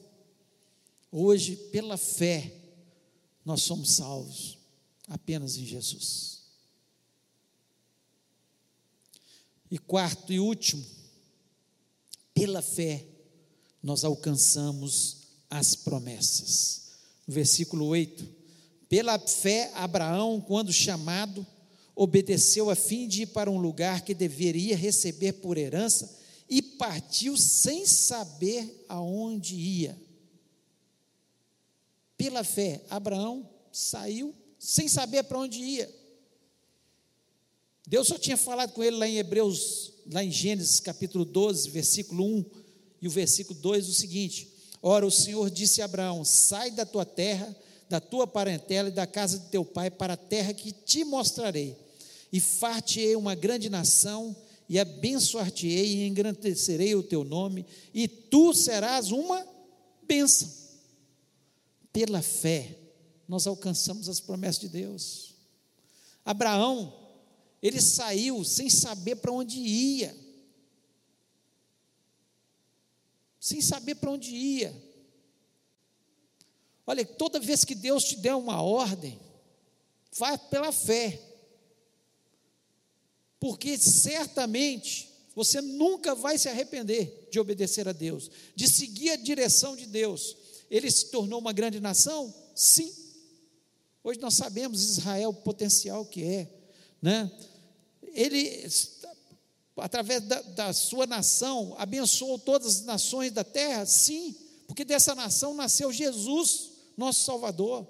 [1.11, 2.55] hoje, pela fé,
[3.45, 4.59] nós somos salvos
[5.09, 6.45] apenas em Jesus.
[9.69, 10.87] E quarto e último,
[12.33, 13.10] pela fé,
[13.83, 16.83] nós alcançamos as promessas.
[17.27, 18.27] No versículo 8:
[18.89, 21.47] Pela fé, Abraão, quando chamado,
[21.95, 27.37] obedeceu a fim de ir para um lugar que deveria receber por herança e partiu
[27.37, 29.99] sem saber aonde ia.
[32.17, 36.01] Pela fé, Abraão saiu sem saber para onde ia.
[37.87, 42.25] Deus só tinha falado com ele lá em Hebreus, lá em Gênesis capítulo 12, versículo
[42.25, 42.60] 1
[43.01, 47.05] e o versículo 2, o seguinte: Ora, o Senhor disse a Abraão: Sai da tua
[47.05, 47.55] terra,
[47.89, 51.77] da tua parentela e da casa de teu pai para a terra que te mostrarei.
[52.33, 54.37] E far-te-ei uma grande nação,
[54.69, 59.45] e abençoar-te-ei e engrandecerei o teu nome, e tu serás uma
[60.07, 60.49] bênção.
[61.93, 62.79] Pela fé,
[63.27, 65.35] nós alcançamos as promessas de Deus.
[66.25, 66.93] Abraão,
[67.61, 70.17] ele saiu sem saber para onde ia,
[73.41, 74.77] sem saber para onde ia.
[76.87, 79.19] Olha, toda vez que Deus te der uma ordem,
[80.13, 81.19] vá pela fé,
[83.39, 89.75] porque certamente você nunca vai se arrepender de obedecer a Deus, de seguir a direção
[89.75, 90.37] de Deus.
[90.71, 92.35] Ele se tornou uma grande nação?
[92.55, 92.93] Sim.
[94.05, 96.49] Hoje nós sabemos Israel o potencial que é,
[97.01, 97.31] né?
[98.13, 98.69] Ele
[99.81, 103.87] através da, da sua nação, abençoou todas as nações da terra?
[103.87, 107.87] Sim, porque dessa nação nasceu Jesus, nosso Salvador.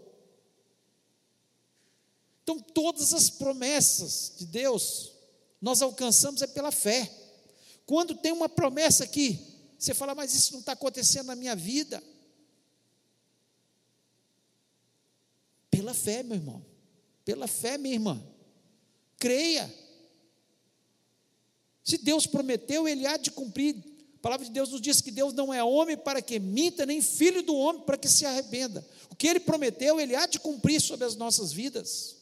[2.42, 5.12] Então, todas as promessas de Deus,
[5.60, 7.10] nós alcançamos é pela fé.
[7.86, 9.38] Quando tem uma promessa aqui,
[9.78, 12.02] você fala, mas isso não está acontecendo na minha vida.
[15.70, 16.64] Pela fé, meu irmão.
[17.24, 18.22] Pela fé, minha irmã.
[19.18, 19.72] Creia.
[21.82, 23.76] Se Deus prometeu, Ele há de cumprir.
[24.14, 27.00] A palavra de Deus nos diz que Deus não é homem para que minta, nem
[27.00, 28.86] filho do homem para que se arrependa.
[29.08, 32.16] O que Ele prometeu, Ele há de cumprir sobre as nossas vidas.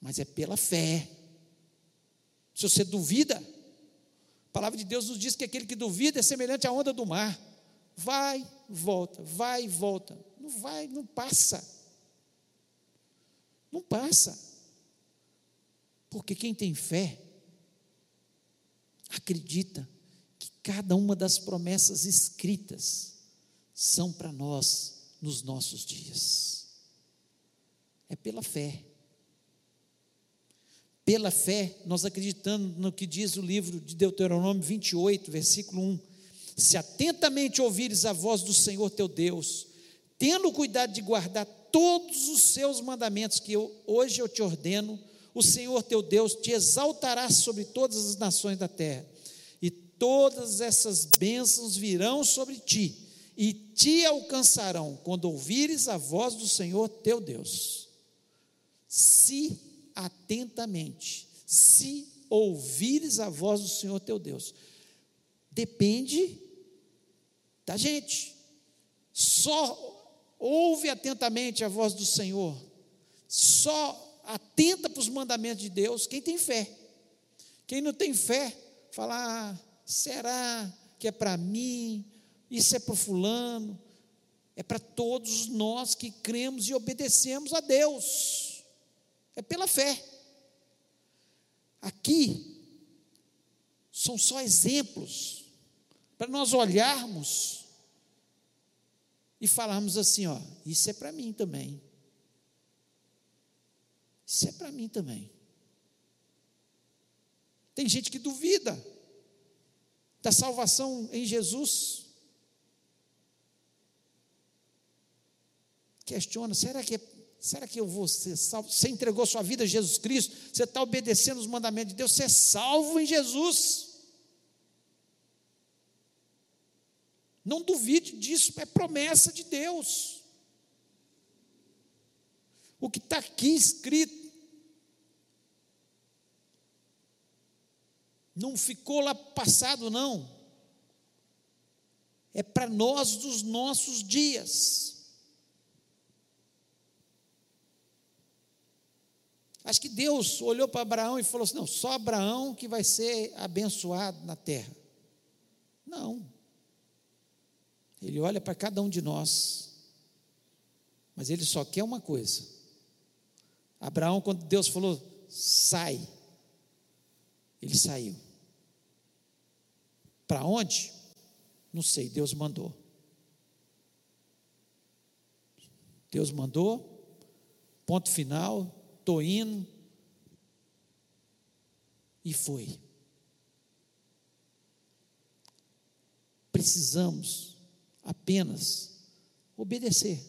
[0.00, 1.06] Mas é pela fé.
[2.54, 6.66] Se você duvida, a palavra de Deus nos diz que aquele que duvida é semelhante
[6.66, 7.38] à onda do mar.
[7.94, 10.18] Vai, volta, vai volta.
[10.38, 11.62] Não vai, não passa.
[13.70, 14.55] Não passa.
[16.16, 17.20] Porque quem tem fé,
[19.10, 19.86] acredita
[20.38, 23.16] que cada uma das promessas escritas
[23.74, 26.68] são para nós nos nossos dias.
[28.08, 28.82] É pela fé.
[31.04, 36.00] Pela fé, nós acreditamos no que diz o livro de Deuteronômio 28, versículo 1.
[36.56, 39.66] Se atentamente ouvires a voz do Senhor teu Deus,
[40.18, 44.98] tendo cuidado de guardar todos os seus mandamentos que eu, hoje eu te ordeno,
[45.36, 49.06] o Senhor teu Deus te exaltará sobre todas as nações da terra,
[49.60, 52.96] e todas essas bênçãos virão sobre ti,
[53.36, 57.90] e te alcançarão quando ouvires a voz do Senhor teu Deus.
[58.88, 59.60] Se
[59.94, 64.54] atentamente, se ouvires a voz do Senhor teu Deus,
[65.50, 66.40] depende
[67.66, 68.34] da gente.
[69.12, 72.56] Só ouve atentamente a voz do Senhor,
[73.28, 76.70] só atenta para os mandamentos de Deus quem tem fé.
[77.66, 78.56] Quem não tem fé,
[78.92, 79.14] fala:
[79.50, 82.04] ah, será que é para mim?
[82.50, 83.80] Isso é para o fulano?
[84.54, 88.64] É para todos nós que cremos e obedecemos a Deus.
[89.34, 90.02] É pela fé.
[91.82, 92.56] Aqui
[93.92, 95.44] são só exemplos
[96.16, 97.66] para nós olharmos
[99.40, 101.80] e falarmos assim, ó, isso é para mim também.
[104.26, 105.30] Isso é para mim também.
[107.74, 108.76] Tem gente que duvida
[110.20, 112.06] da salvação em Jesus.
[116.04, 116.98] Questiona, será que,
[117.38, 118.68] será que eu vou ser salvo?
[118.70, 122.24] Você entregou sua vida a Jesus Cristo, você está obedecendo os mandamentos de Deus, você
[122.24, 123.94] é salvo em Jesus.
[127.44, 130.15] Não duvide disso, é promessa de Deus
[132.80, 134.26] o que está aqui escrito.
[138.34, 140.36] Não ficou lá passado, não.
[142.34, 144.96] É para nós dos nossos dias.
[149.64, 153.32] Acho que Deus olhou para Abraão e falou assim: não, só Abraão que vai ser
[153.36, 154.76] abençoado na terra.
[155.84, 156.24] Não.
[158.00, 159.90] Ele olha para cada um de nós,
[161.16, 162.55] mas ele só quer uma coisa:
[163.80, 166.00] Abraão, quando Deus falou, sai,
[167.60, 168.16] ele saiu.
[170.26, 170.92] Para onde?
[171.72, 172.74] Não sei, Deus mandou.
[176.10, 177.04] Deus mandou,
[177.84, 179.66] ponto final, estou indo,
[182.26, 182.80] e foi.
[186.50, 187.56] Precisamos
[188.02, 188.98] apenas
[189.56, 190.20] obedecer.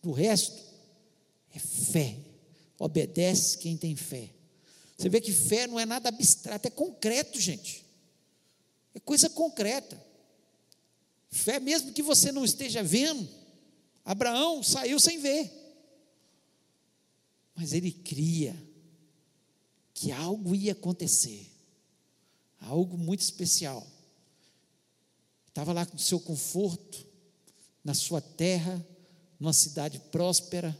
[0.00, 0.65] Do resto,
[1.56, 2.18] é fé.
[2.78, 4.30] Obedece quem tem fé.
[4.96, 7.84] Você vê que fé não é nada abstrato, é concreto, gente.
[8.94, 10.02] É coisa concreta.
[11.30, 13.28] Fé mesmo que você não esteja vendo.
[14.04, 15.52] Abraão saiu sem ver.
[17.54, 18.56] Mas ele cria
[19.92, 21.50] que algo ia acontecer.
[22.60, 23.86] Algo muito especial.
[25.48, 27.06] Estava lá com o seu conforto,
[27.82, 28.84] na sua terra,
[29.38, 30.78] numa cidade próspera,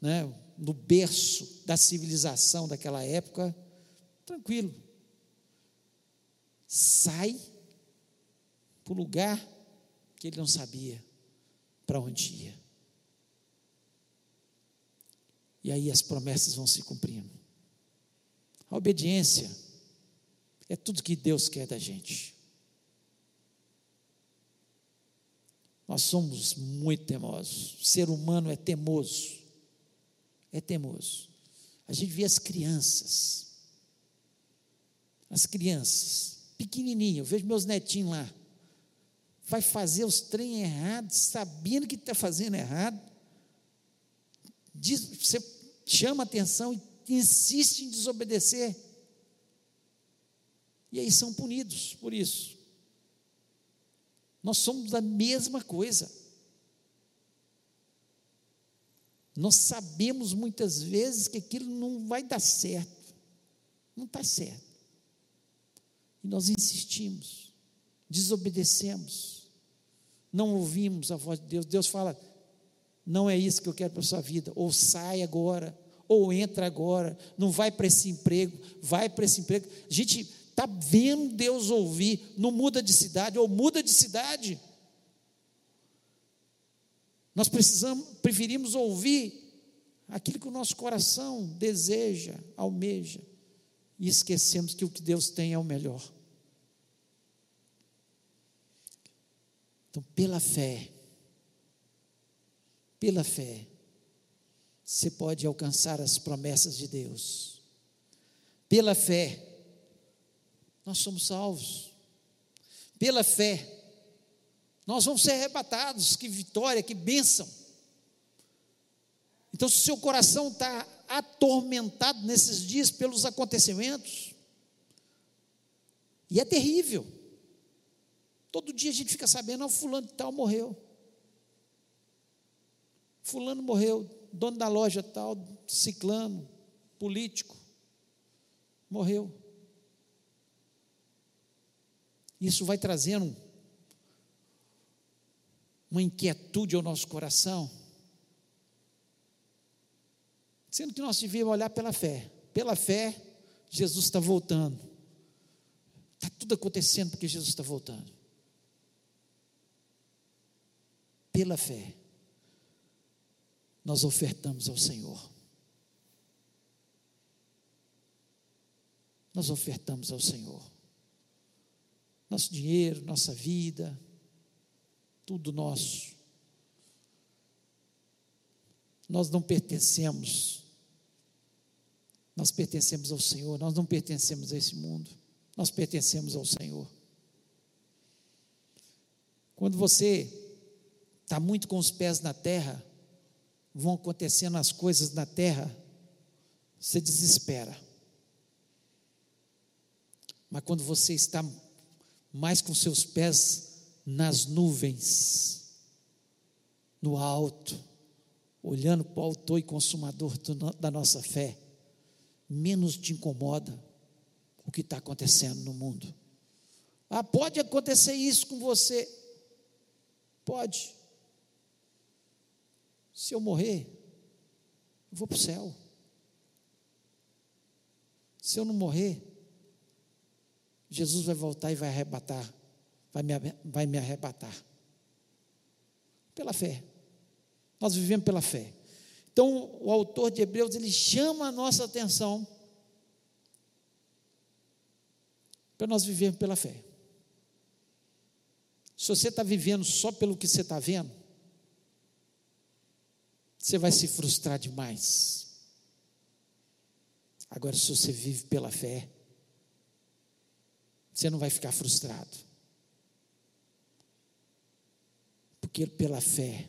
[0.00, 3.54] né, no berço da civilização daquela época,
[4.24, 4.74] tranquilo.
[6.66, 7.38] Sai
[8.84, 9.38] para o lugar
[10.16, 11.02] que ele não sabia
[11.86, 12.58] para onde ia.
[15.62, 17.30] E aí as promessas vão se cumprindo.
[18.70, 19.50] A obediência
[20.68, 22.34] é tudo que Deus quer da gente.
[25.86, 27.80] Nós somos muito temosos.
[27.80, 29.37] O ser humano é temoso.
[30.52, 31.28] É temoso.
[31.86, 33.46] A gente vê as crianças.
[35.30, 38.34] As crianças, pequenininho, eu vejo meus netinhos lá.
[39.46, 42.98] Vai fazer os trem errados, sabendo que está fazendo errado.
[44.74, 45.42] Diz, você
[45.84, 48.76] chama atenção e insiste em desobedecer.
[50.90, 52.56] E aí são punidos por isso.
[54.42, 56.10] Nós somos a mesma coisa.
[59.38, 63.14] Nós sabemos muitas vezes que aquilo não vai dar certo.
[63.94, 64.66] Não está certo.
[66.24, 67.52] E nós insistimos,
[68.10, 69.46] desobedecemos,
[70.32, 71.64] não ouvimos a voz de Deus.
[71.64, 72.18] Deus fala:
[73.06, 74.50] não é isso que eu quero para a sua vida.
[74.56, 75.78] Ou sai agora,
[76.08, 79.68] ou entra agora, não vai para esse emprego, vai para esse emprego.
[79.88, 84.58] A gente está vendo Deus ouvir, não muda de cidade, ou muda de cidade.
[87.38, 89.48] Nós precisamos, preferimos ouvir
[90.08, 93.22] aquilo que o nosso coração deseja, almeja,
[93.96, 96.02] e esquecemos que o que Deus tem é o melhor.
[99.88, 100.90] Então, pela fé,
[102.98, 103.68] pela fé,
[104.84, 107.62] você pode alcançar as promessas de Deus.
[108.68, 109.46] Pela fé,
[110.84, 111.94] nós somos salvos.
[112.98, 113.77] Pela fé,
[114.88, 116.16] nós vamos ser arrebatados.
[116.16, 117.46] Que vitória, que bênção.
[119.52, 124.34] Então, se o seu coração está atormentado nesses dias pelos acontecimentos,
[126.30, 127.06] e é terrível.
[128.50, 130.74] Todo dia a gente fica sabendo, ah, fulano de tal morreu.
[133.22, 135.36] Fulano morreu, dono da loja tal,
[135.66, 136.48] ciclano,
[136.98, 137.54] político,
[138.88, 139.30] morreu.
[142.40, 143.47] Isso vai trazendo
[145.90, 147.70] uma inquietude ao nosso coração,
[150.70, 152.30] sendo que nós devemos olhar pela fé.
[152.52, 153.14] Pela fé,
[153.70, 154.78] Jesus está voltando.
[156.14, 158.12] Está tudo acontecendo porque Jesus está voltando.
[161.32, 161.94] Pela fé,
[163.84, 165.30] nós ofertamos ao Senhor.
[169.32, 170.78] Nós ofertamos ao Senhor
[172.28, 173.98] nosso dinheiro, nossa vida,
[175.28, 176.16] tudo nosso.
[179.06, 180.64] Nós não pertencemos,
[182.34, 185.10] nós pertencemos ao Senhor, nós não pertencemos a esse mundo,
[185.54, 186.88] nós pertencemos ao Senhor.
[189.54, 190.32] Quando você
[191.24, 192.82] está muito com os pés na terra,
[193.74, 195.70] vão acontecendo as coisas na terra,
[196.80, 197.78] você desespera.
[200.48, 201.44] Mas quando você está
[202.32, 203.67] mais com seus pés
[204.10, 205.66] nas nuvens,
[207.02, 207.78] no alto,
[208.62, 210.34] olhando para o autor e consumador
[210.80, 211.58] da nossa fé,
[212.48, 213.78] menos te incomoda
[214.64, 216.14] o que está acontecendo no mundo.
[217.10, 219.06] Ah, pode acontecer isso com você?
[220.42, 220.94] Pode.
[223.12, 223.86] Se eu morrer,
[225.12, 225.74] eu vou para o céu.
[228.40, 229.22] Se eu não morrer,
[230.88, 232.54] Jesus vai voltar e vai arrebatar,
[233.18, 234.54] vai me, vai me arrebatar.
[236.34, 236.84] Pela fé.
[237.80, 238.72] Nós vivemos pela fé.
[239.32, 242.46] Então, o autor de Hebreus, ele chama a nossa atenção
[245.76, 246.84] para nós vivermos pela fé.
[248.96, 251.10] Se você está vivendo só pelo que você está vendo,
[253.56, 255.46] você vai se frustrar demais.
[257.50, 259.08] Agora, se você vive pela fé,
[261.12, 262.47] você não vai ficar frustrado.
[265.68, 266.66] Porque pela fé,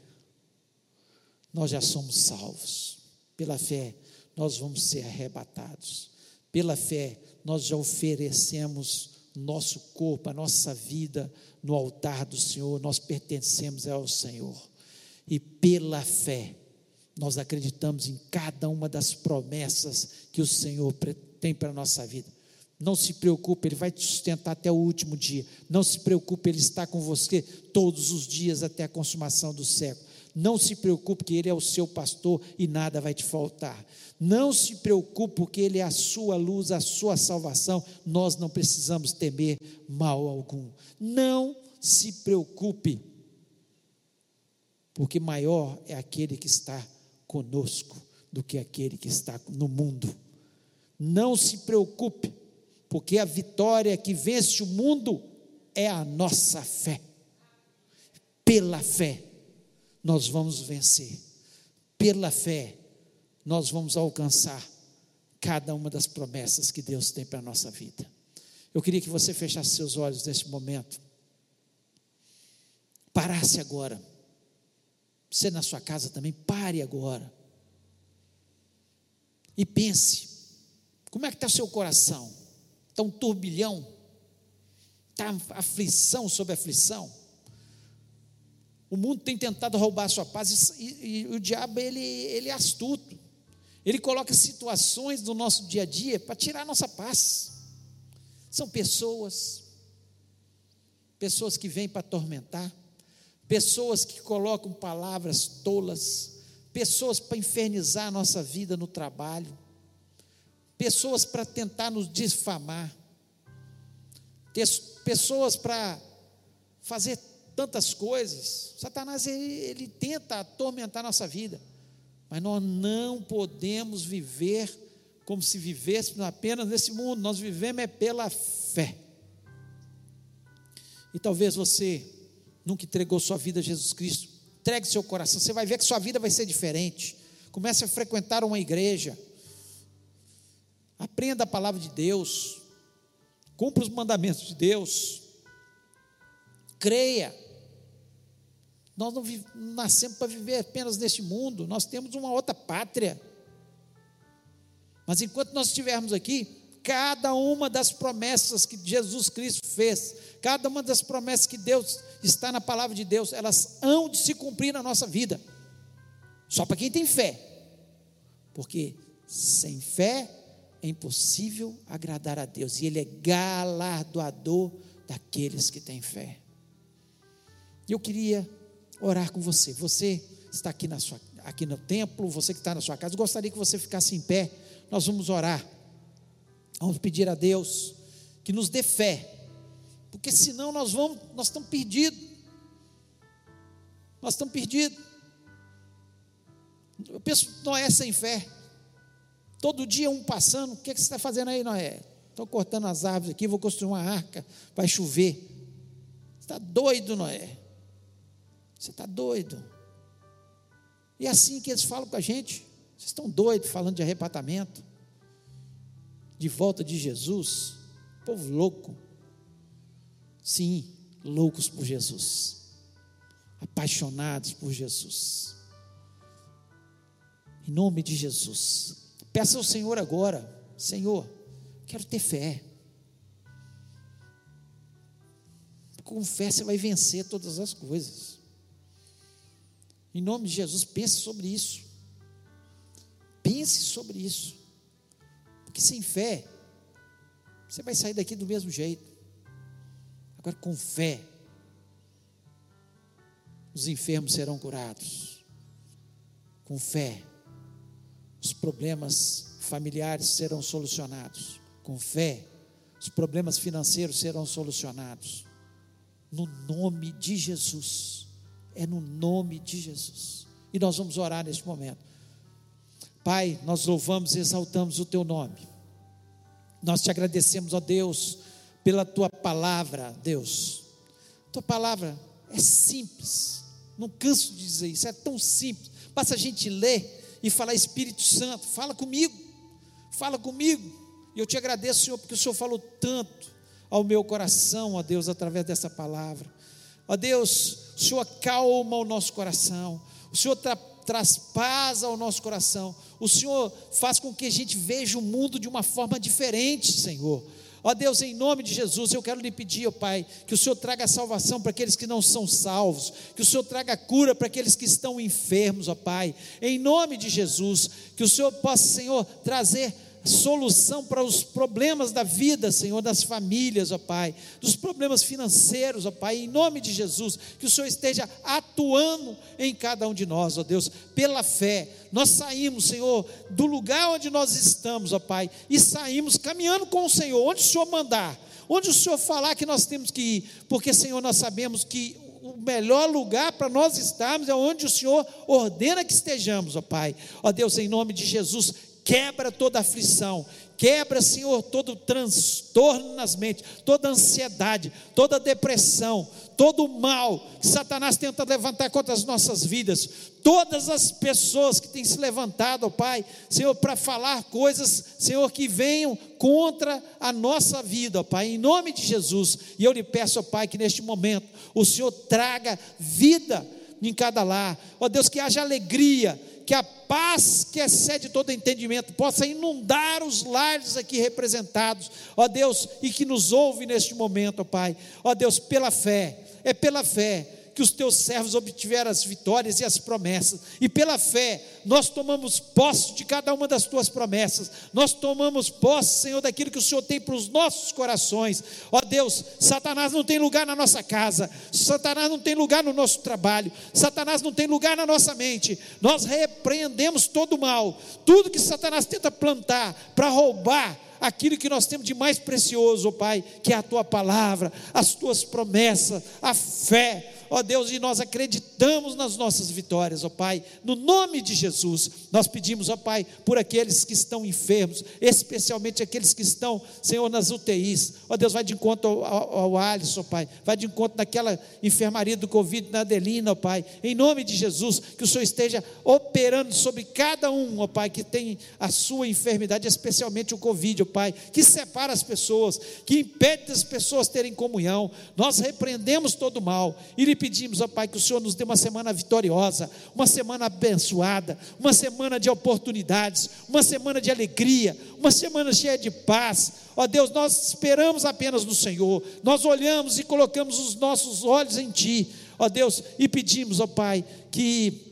[1.53, 2.97] nós já somos salvos.
[3.37, 3.95] Pela fé,
[4.35, 6.11] nós vamos ser arrebatados.
[6.51, 11.31] Pela fé, nós já oferecemos nosso corpo, a nossa vida
[11.63, 14.69] no altar do Senhor, nós pertencemos ao Senhor.
[15.25, 16.53] E pela fé,
[17.17, 20.93] nós acreditamos em cada uma das promessas que o Senhor
[21.39, 22.27] tem para a nossa vida.
[22.79, 25.45] Não se preocupe, Ele vai te sustentar até o último dia.
[25.69, 30.07] Não se preocupe, Ele está com você todos os dias até a consumação do século.
[30.33, 33.85] Não se preocupe, que Ele é o seu pastor e nada vai te faltar.
[34.17, 37.83] Não se preocupe, porque Ele é a sua luz, a sua salvação.
[38.05, 39.57] Nós não precisamos temer
[39.87, 40.69] mal algum.
[40.97, 43.01] Não se preocupe,
[44.93, 46.85] porque maior é aquele que está
[47.27, 48.01] conosco
[48.31, 50.15] do que aquele que está no mundo.
[50.97, 52.33] Não se preocupe,
[52.89, 55.23] porque a vitória que vence o mundo
[55.75, 56.99] é a nossa fé.
[58.43, 59.23] Pela fé,
[60.03, 61.19] nós vamos vencer.
[61.99, 62.75] Pela fé,
[63.45, 64.67] nós vamos alcançar
[65.39, 68.05] cada uma das promessas que Deus tem para a nossa vida.
[68.73, 70.99] Eu queria que você fechasse seus olhos neste momento,
[73.13, 74.01] parasse agora.
[75.29, 77.31] Você na sua casa também, pare agora.
[79.55, 80.27] E pense:
[81.11, 82.38] como é que está o seu coração?
[82.99, 83.87] Está um turbilhão?
[85.11, 87.09] Está aflição sobre aflição?
[88.89, 92.49] O mundo tem tentado roubar a sua paz e, e, e o diabo ele, ele
[92.49, 93.17] é astuto.
[93.85, 97.51] Ele coloca situações do nosso dia a dia para tirar a nossa paz.
[98.51, 99.63] São pessoas,
[101.17, 102.69] pessoas que vêm para atormentar,
[103.47, 106.31] pessoas que colocam palavras tolas,
[106.73, 109.57] pessoas para infernizar a nossa vida no trabalho,
[110.79, 112.89] pessoas para tentar nos difamar,
[115.03, 115.99] pessoas para
[116.81, 117.19] fazer
[117.53, 118.75] tantas coisas.
[118.79, 121.61] Satanás ele, ele tenta atormentar nossa vida.
[122.29, 124.73] Mas nós não podemos viver
[125.25, 128.95] como se vivêssemos apenas nesse mundo, nós vivemos é pela fé.
[131.13, 132.03] E talvez você
[132.65, 135.99] nunca entregou sua vida a Jesus Cristo, entregue seu coração, você vai ver que sua
[135.99, 137.17] vida vai ser diferente.
[137.51, 139.15] Comece a frequentar uma igreja,
[140.99, 142.61] aprenda a palavra de Deus,
[143.55, 145.21] cumpra os mandamentos de Deus,
[146.77, 147.33] creia,
[148.97, 149.23] nós não
[149.55, 153.19] nascemos para viver apenas neste mundo, nós temos uma outra pátria.
[155.07, 160.83] Mas enquanto nós estivermos aqui, cada uma das promessas que Jesus Cristo fez, cada uma
[160.83, 164.83] das promessas que Deus está na palavra de Deus, elas hão de se cumprir na
[164.83, 165.39] nossa vida.
[166.49, 167.39] Só para quem tem fé.
[168.53, 168.95] Porque
[169.27, 170.38] sem fé
[170.81, 174.71] é impossível agradar a Deus, e Ele é galardoador
[175.07, 176.39] daqueles que têm fé.
[177.87, 178.47] Eu queria
[179.01, 179.73] orar com você.
[179.73, 183.49] Você está aqui, na sua, aqui no templo, você que está na sua casa, gostaria
[183.49, 184.51] que você ficasse em pé.
[184.91, 185.65] Nós vamos orar.
[186.79, 187.95] Vamos pedir a Deus
[188.43, 189.47] que nos dê fé,
[190.09, 192.29] porque senão nós vamos, nós estamos perdidos.
[194.21, 194.97] Nós estamos perdidos.
[197.07, 198.45] Eu penso, Noé sem fé.
[199.59, 202.01] Todo dia um passando, o que, é que você está fazendo aí, Noé?
[202.29, 204.45] Estou cortando as árvores aqui, vou construir uma arca,
[204.75, 205.45] vai chover.
[206.39, 207.57] Está doido, Noé?
[208.79, 209.61] Você está doido?
[211.19, 212.65] E é assim que eles falam com a gente.
[212.97, 214.81] Vocês estão doidos falando de arrebatamento,
[216.37, 217.75] de volta de Jesus.
[218.25, 218.95] Povo louco.
[220.41, 220.93] Sim,
[221.23, 222.71] loucos por Jesus,
[223.59, 225.55] apaixonados por Jesus.
[227.67, 231.29] Em nome de Jesus, peça ao Senhor agora: Senhor,
[231.85, 232.63] quero ter fé.
[236.03, 238.39] Com fé você vai vencer todas as coisas.
[240.13, 241.83] Em nome de Jesus, pense sobre isso.
[243.43, 244.57] Pense sobre isso.
[245.65, 246.47] Porque sem fé,
[247.67, 249.03] você vai sair daqui do mesmo jeito.
[250.39, 251.21] Agora, com fé,
[253.73, 255.45] os enfermos serão curados.
[256.65, 257.21] Com fé,
[258.61, 261.59] problemas familiares serão solucionados.
[261.83, 262.45] Com fé,
[262.99, 265.45] os problemas financeiros serão solucionados.
[266.31, 268.27] No nome de Jesus
[268.75, 270.47] é no nome de Jesus.
[270.71, 271.99] E nós vamos orar neste momento.
[273.23, 275.57] Pai, nós louvamos e exaltamos o teu nome.
[276.81, 278.37] Nós te agradecemos, ó Deus,
[278.83, 280.83] pela tua palavra, Deus.
[281.51, 282.17] Tua palavra
[282.51, 283.65] é simples.
[283.97, 285.91] Não canso de dizer isso, é tão simples.
[286.15, 289.33] Basta a gente ler e falar Espírito Santo, fala comigo.
[290.11, 290.91] Fala comigo.
[291.35, 293.47] E eu te agradeço, Senhor, porque o Senhor falou tanto
[293.89, 296.51] ao meu coração, ó Deus, através dessa palavra.
[297.07, 300.75] Ó Deus, o Senhor acalma o nosso coração, o Senhor tra
[301.05, 305.59] traz paz ao nosso coração, o Senhor faz com que a gente veja o mundo
[305.59, 307.43] de uma forma diferente, Senhor.
[307.83, 310.75] Ó Deus, em nome de Jesus, eu quero lhe pedir, ó Pai, que o Senhor
[310.75, 314.75] traga salvação para aqueles que não são salvos, que o Senhor traga cura para aqueles
[314.75, 319.93] que estão enfermos, ó Pai, em nome de Jesus, que o Senhor possa, Senhor, trazer
[320.23, 326.11] solução para os problemas da vida, Senhor, das famílias, ó Pai, dos problemas financeiros, ó
[326.11, 330.57] Pai, em nome de Jesus, que o Senhor esteja atuando em cada um de nós,
[330.57, 331.87] ó Deus, pela fé.
[332.11, 337.09] Nós saímos, Senhor, do lugar onde nós estamos, ó Pai, e saímos caminhando com o
[337.09, 340.93] Senhor, onde o Senhor mandar, onde o Senhor falar que nós temos que ir, porque,
[340.93, 346.03] Senhor, nós sabemos que o melhor lugar para nós estarmos é onde o Senhor ordena
[346.03, 347.15] que estejamos, ó Pai.
[347.43, 348.73] Ó Deus, em nome de Jesus,
[349.09, 350.45] quebra toda aflição,
[350.77, 358.43] quebra, Senhor, todo transtorno nas mentes, toda ansiedade, toda depressão, todo mal que Satanás tenta
[358.43, 360.07] levantar contra as nossas vidas,
[360.43, 365.67] todas as pessoas que têm se levantado, ó Pai, Senhor, para falar coisas, Senhor, que
[365.67, 370.39] venham contra a nossa vida, ó Pai, em nome de Jesus, e eu lhe peço,
[370.39, 373.65] ó Pai, que neste momento o Senhor traga vida
[374.03, 376.39] em cada lar, ó Deus, que haja alegria,
[376.69, 382.87] que a paz que excede todo entendimento possa inundar os lares aqui representados, ó Deus,
[383.01, 387.47] e que nos ouve neste momento, ó Pai, ó Deus, pela fé, é pela fé
[387.79, 392.59] que os teus servos obtiveram as vitórias e as promessas, e pela fé nós tomamos
[392.59, 397.01] posse de cada uma das tuas promessas, nós tomamos posse, Senhor, daquilo que o Senhor
[397.01, 398.61] tem para os nossos corações.
[398.91, 403.19] Ó Deus, Satanás não tem lugar na nossa casa, Satanás não tem lugar no nosso
[403.19, 405.79] trabalho, Satanás não tem lugar na nossa mente.
[406.01, 411.85] Nós repreendemos todo o mal, tudo que Satanás tenta plantar para roubar aquilo que nós
[411.85, 416.53] temos de mais precioso, ó Pai, que é a tua palavra, as tuas promessas, a
[416.53, 422.11] fé ó Deus, e nós acreditamos nas nossas vitórias, ó Pai, no nome de Jesus,
[422.31, 427.51] nós pedimos, ó Pai, por aqueles que estão enfermos, especialmente aqueles que estão, Senhor, nas
[427.51, 431.17] UTIs, ó Deus, vai de encontro ao, ao, ao Alisson, ó Pai, vai de encontro
[431.17, 435.43] naquela enfermaria do Covid, na Adelina, ó Pai, em nome de Jesus, que o Senhor
[435.43, 441.03] esteja operando sobre cada um, ó Pai, que tem a sua enfermidade, especialmente o Covid,
[441.03, 446.57] ó Pai, que separa as pessoas, que impede as pessoas terem comunhão, nós repreendemos todo
[446.57, 449.89] o mal e lhe pedimos, ó Pai, que o Senhor nos dê uma semana vitoriosa,
[450.13, 456.11] uma semana abençoada, uma semana de oportunidades, uma semana de alegria, uma semana cheia de
[456.11, 456.73] paz.
[456.95, 461.89] Ó Deus, nós esperamos apenas no Senhor, nós olhamos e colocamos os nossos olhos em
[461.89, 462.27] Ti,
[462.59, 465.07] ó Deus, e pedimos, ó Pai, que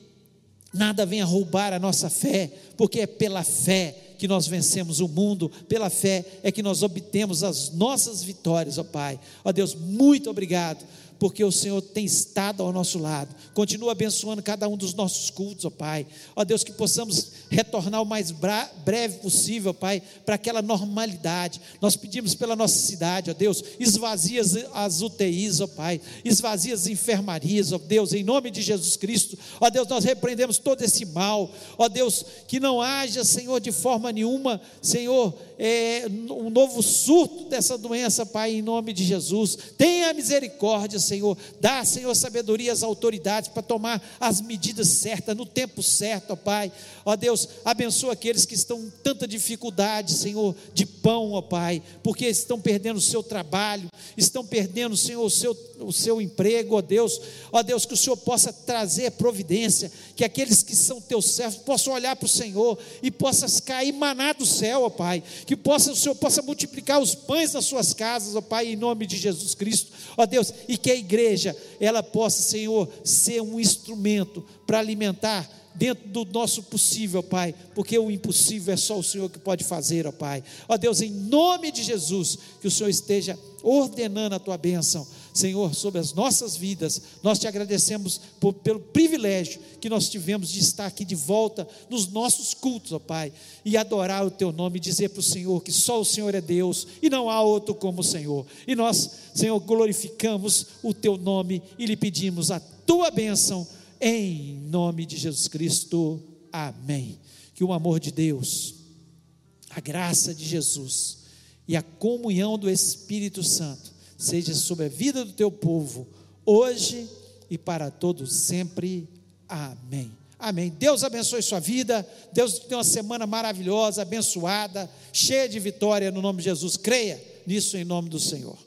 [0.74, 5.50] nada venha roubar a nossa fé, porque é pela fé que nós vencemos o mundo,
[5.70, 9.20] pela fé é que nós obtemos as nossas vitórias, ó Pai.
[9.44, 10.84] Ó Deus, muito obrigado
[11.20, 13.34] porque o Senhor tem estado ao nosso lado.
[13.54, 16.06] Continua abençoando cada um dos nossos cultos, ó Pai.
[16.36, 21.60] Ó Deus, que possamos retornar o mais breve possível, Pai, para aquela normalidade.
[21.82, 24.42] Nós pedimos pela nossa cidade, ó Deus, esvazia
[24.74, 29.38] as UTIs, ó Pai, esvazia as enfermarias, ó Deus, em nome de Jesus Cristo.
[29.60, 31.50] Ó Deus, nós repreendemos todo esse mal.
[31.78, 37.78] Ó Deus, que não haja, Senhor, de forma nenhuma, Senhor, é, um novo surto dessa
[37.78, 39.58] doença, Pai, em nome de Jesus.
[39.78, 41.38] Tenha misericórdia, Senhor.
[41.60, 46.72] Dá, Senhor, sabedoria às autoridades para tomar as medidas certas, no tempo certo, ó Pai.
[47.06, 52.28] Ó Deus, abençoa aqueles que estão com tanta dificuldade, Senhor, de pão, ó Pai, porque
[52.28, 57.20] estão perdendo o seu trabalho, estão perdendo, Senhor, o seu, o seu emprego, ó Deus.
[57.52, 61.94] Ó Deus, que o Senhor possa trazer providência, que aqueles que são teus servos possam
[61.94, 65.22] olhar para o Senhor e possam cair maná do céu, ó Pai.
[65.46, 69.06] Que possa, o Senhor possa multiplicar os pães nas suas casas, ó Pai, em nome
[69.06, 74.44] de Jesus Cristo, ó Deus, e que a igreja, ela possa, Senhor, ser um instrumento
[74.66, 75.48] para alimentar
[75.78, 80.08] dentro do nosso possível, Pai, porque o impossível é só o Senhor que pode fazer,
[80.08, 80.44] ó Pai.
[80.68, 85.74] Ó Deus, em nome de Jesus, que o Senhor esteja ordenando a tua bênção, Senhor,
[85.76, 87.02] sobre as nossas vidas.
[87.22, 92.08] Nós te agradecemos por, pelo privilégio que nós tivemos de estar aqui de volta nos
[92.08, 93.32] nossos cultos, ó Pai,
[93.64, 96.88] e adorar o teu nome, dizer para o Senhor que só o Senhor é Deus
[97.02, 98.46] e não há outro como o Senhor.
[98.66, 103.68] E nós, Senhor, glorificamos o teu nome e lhe pedimos a tua bênção
[104.00, 106.22] em nome de Jesus Cristo.
[106.52, 107.20] Amém.
[107.54, 108.76] Que o amor de Deus,
[109.70, 111.20] a graça de Jesus
[111.68, 116.08] e a comunhão do Espírito Santo seja sobre a vida do teu povo,
[116.46, 117.08] hoje
[117.50, 119.08] e para todos sempre.
[119.48, 120.12] Amém.
[120.40, 120.70] Amém.
[120.70, 122.08] Deus abençoe sua vida.
[122.32, 126.78] Deus tenha uma semana maravilhosa, abençoada, cheia de vitória no nome de Jesus.
[126.78, 128.67] Creia nisso em nome do Senhor.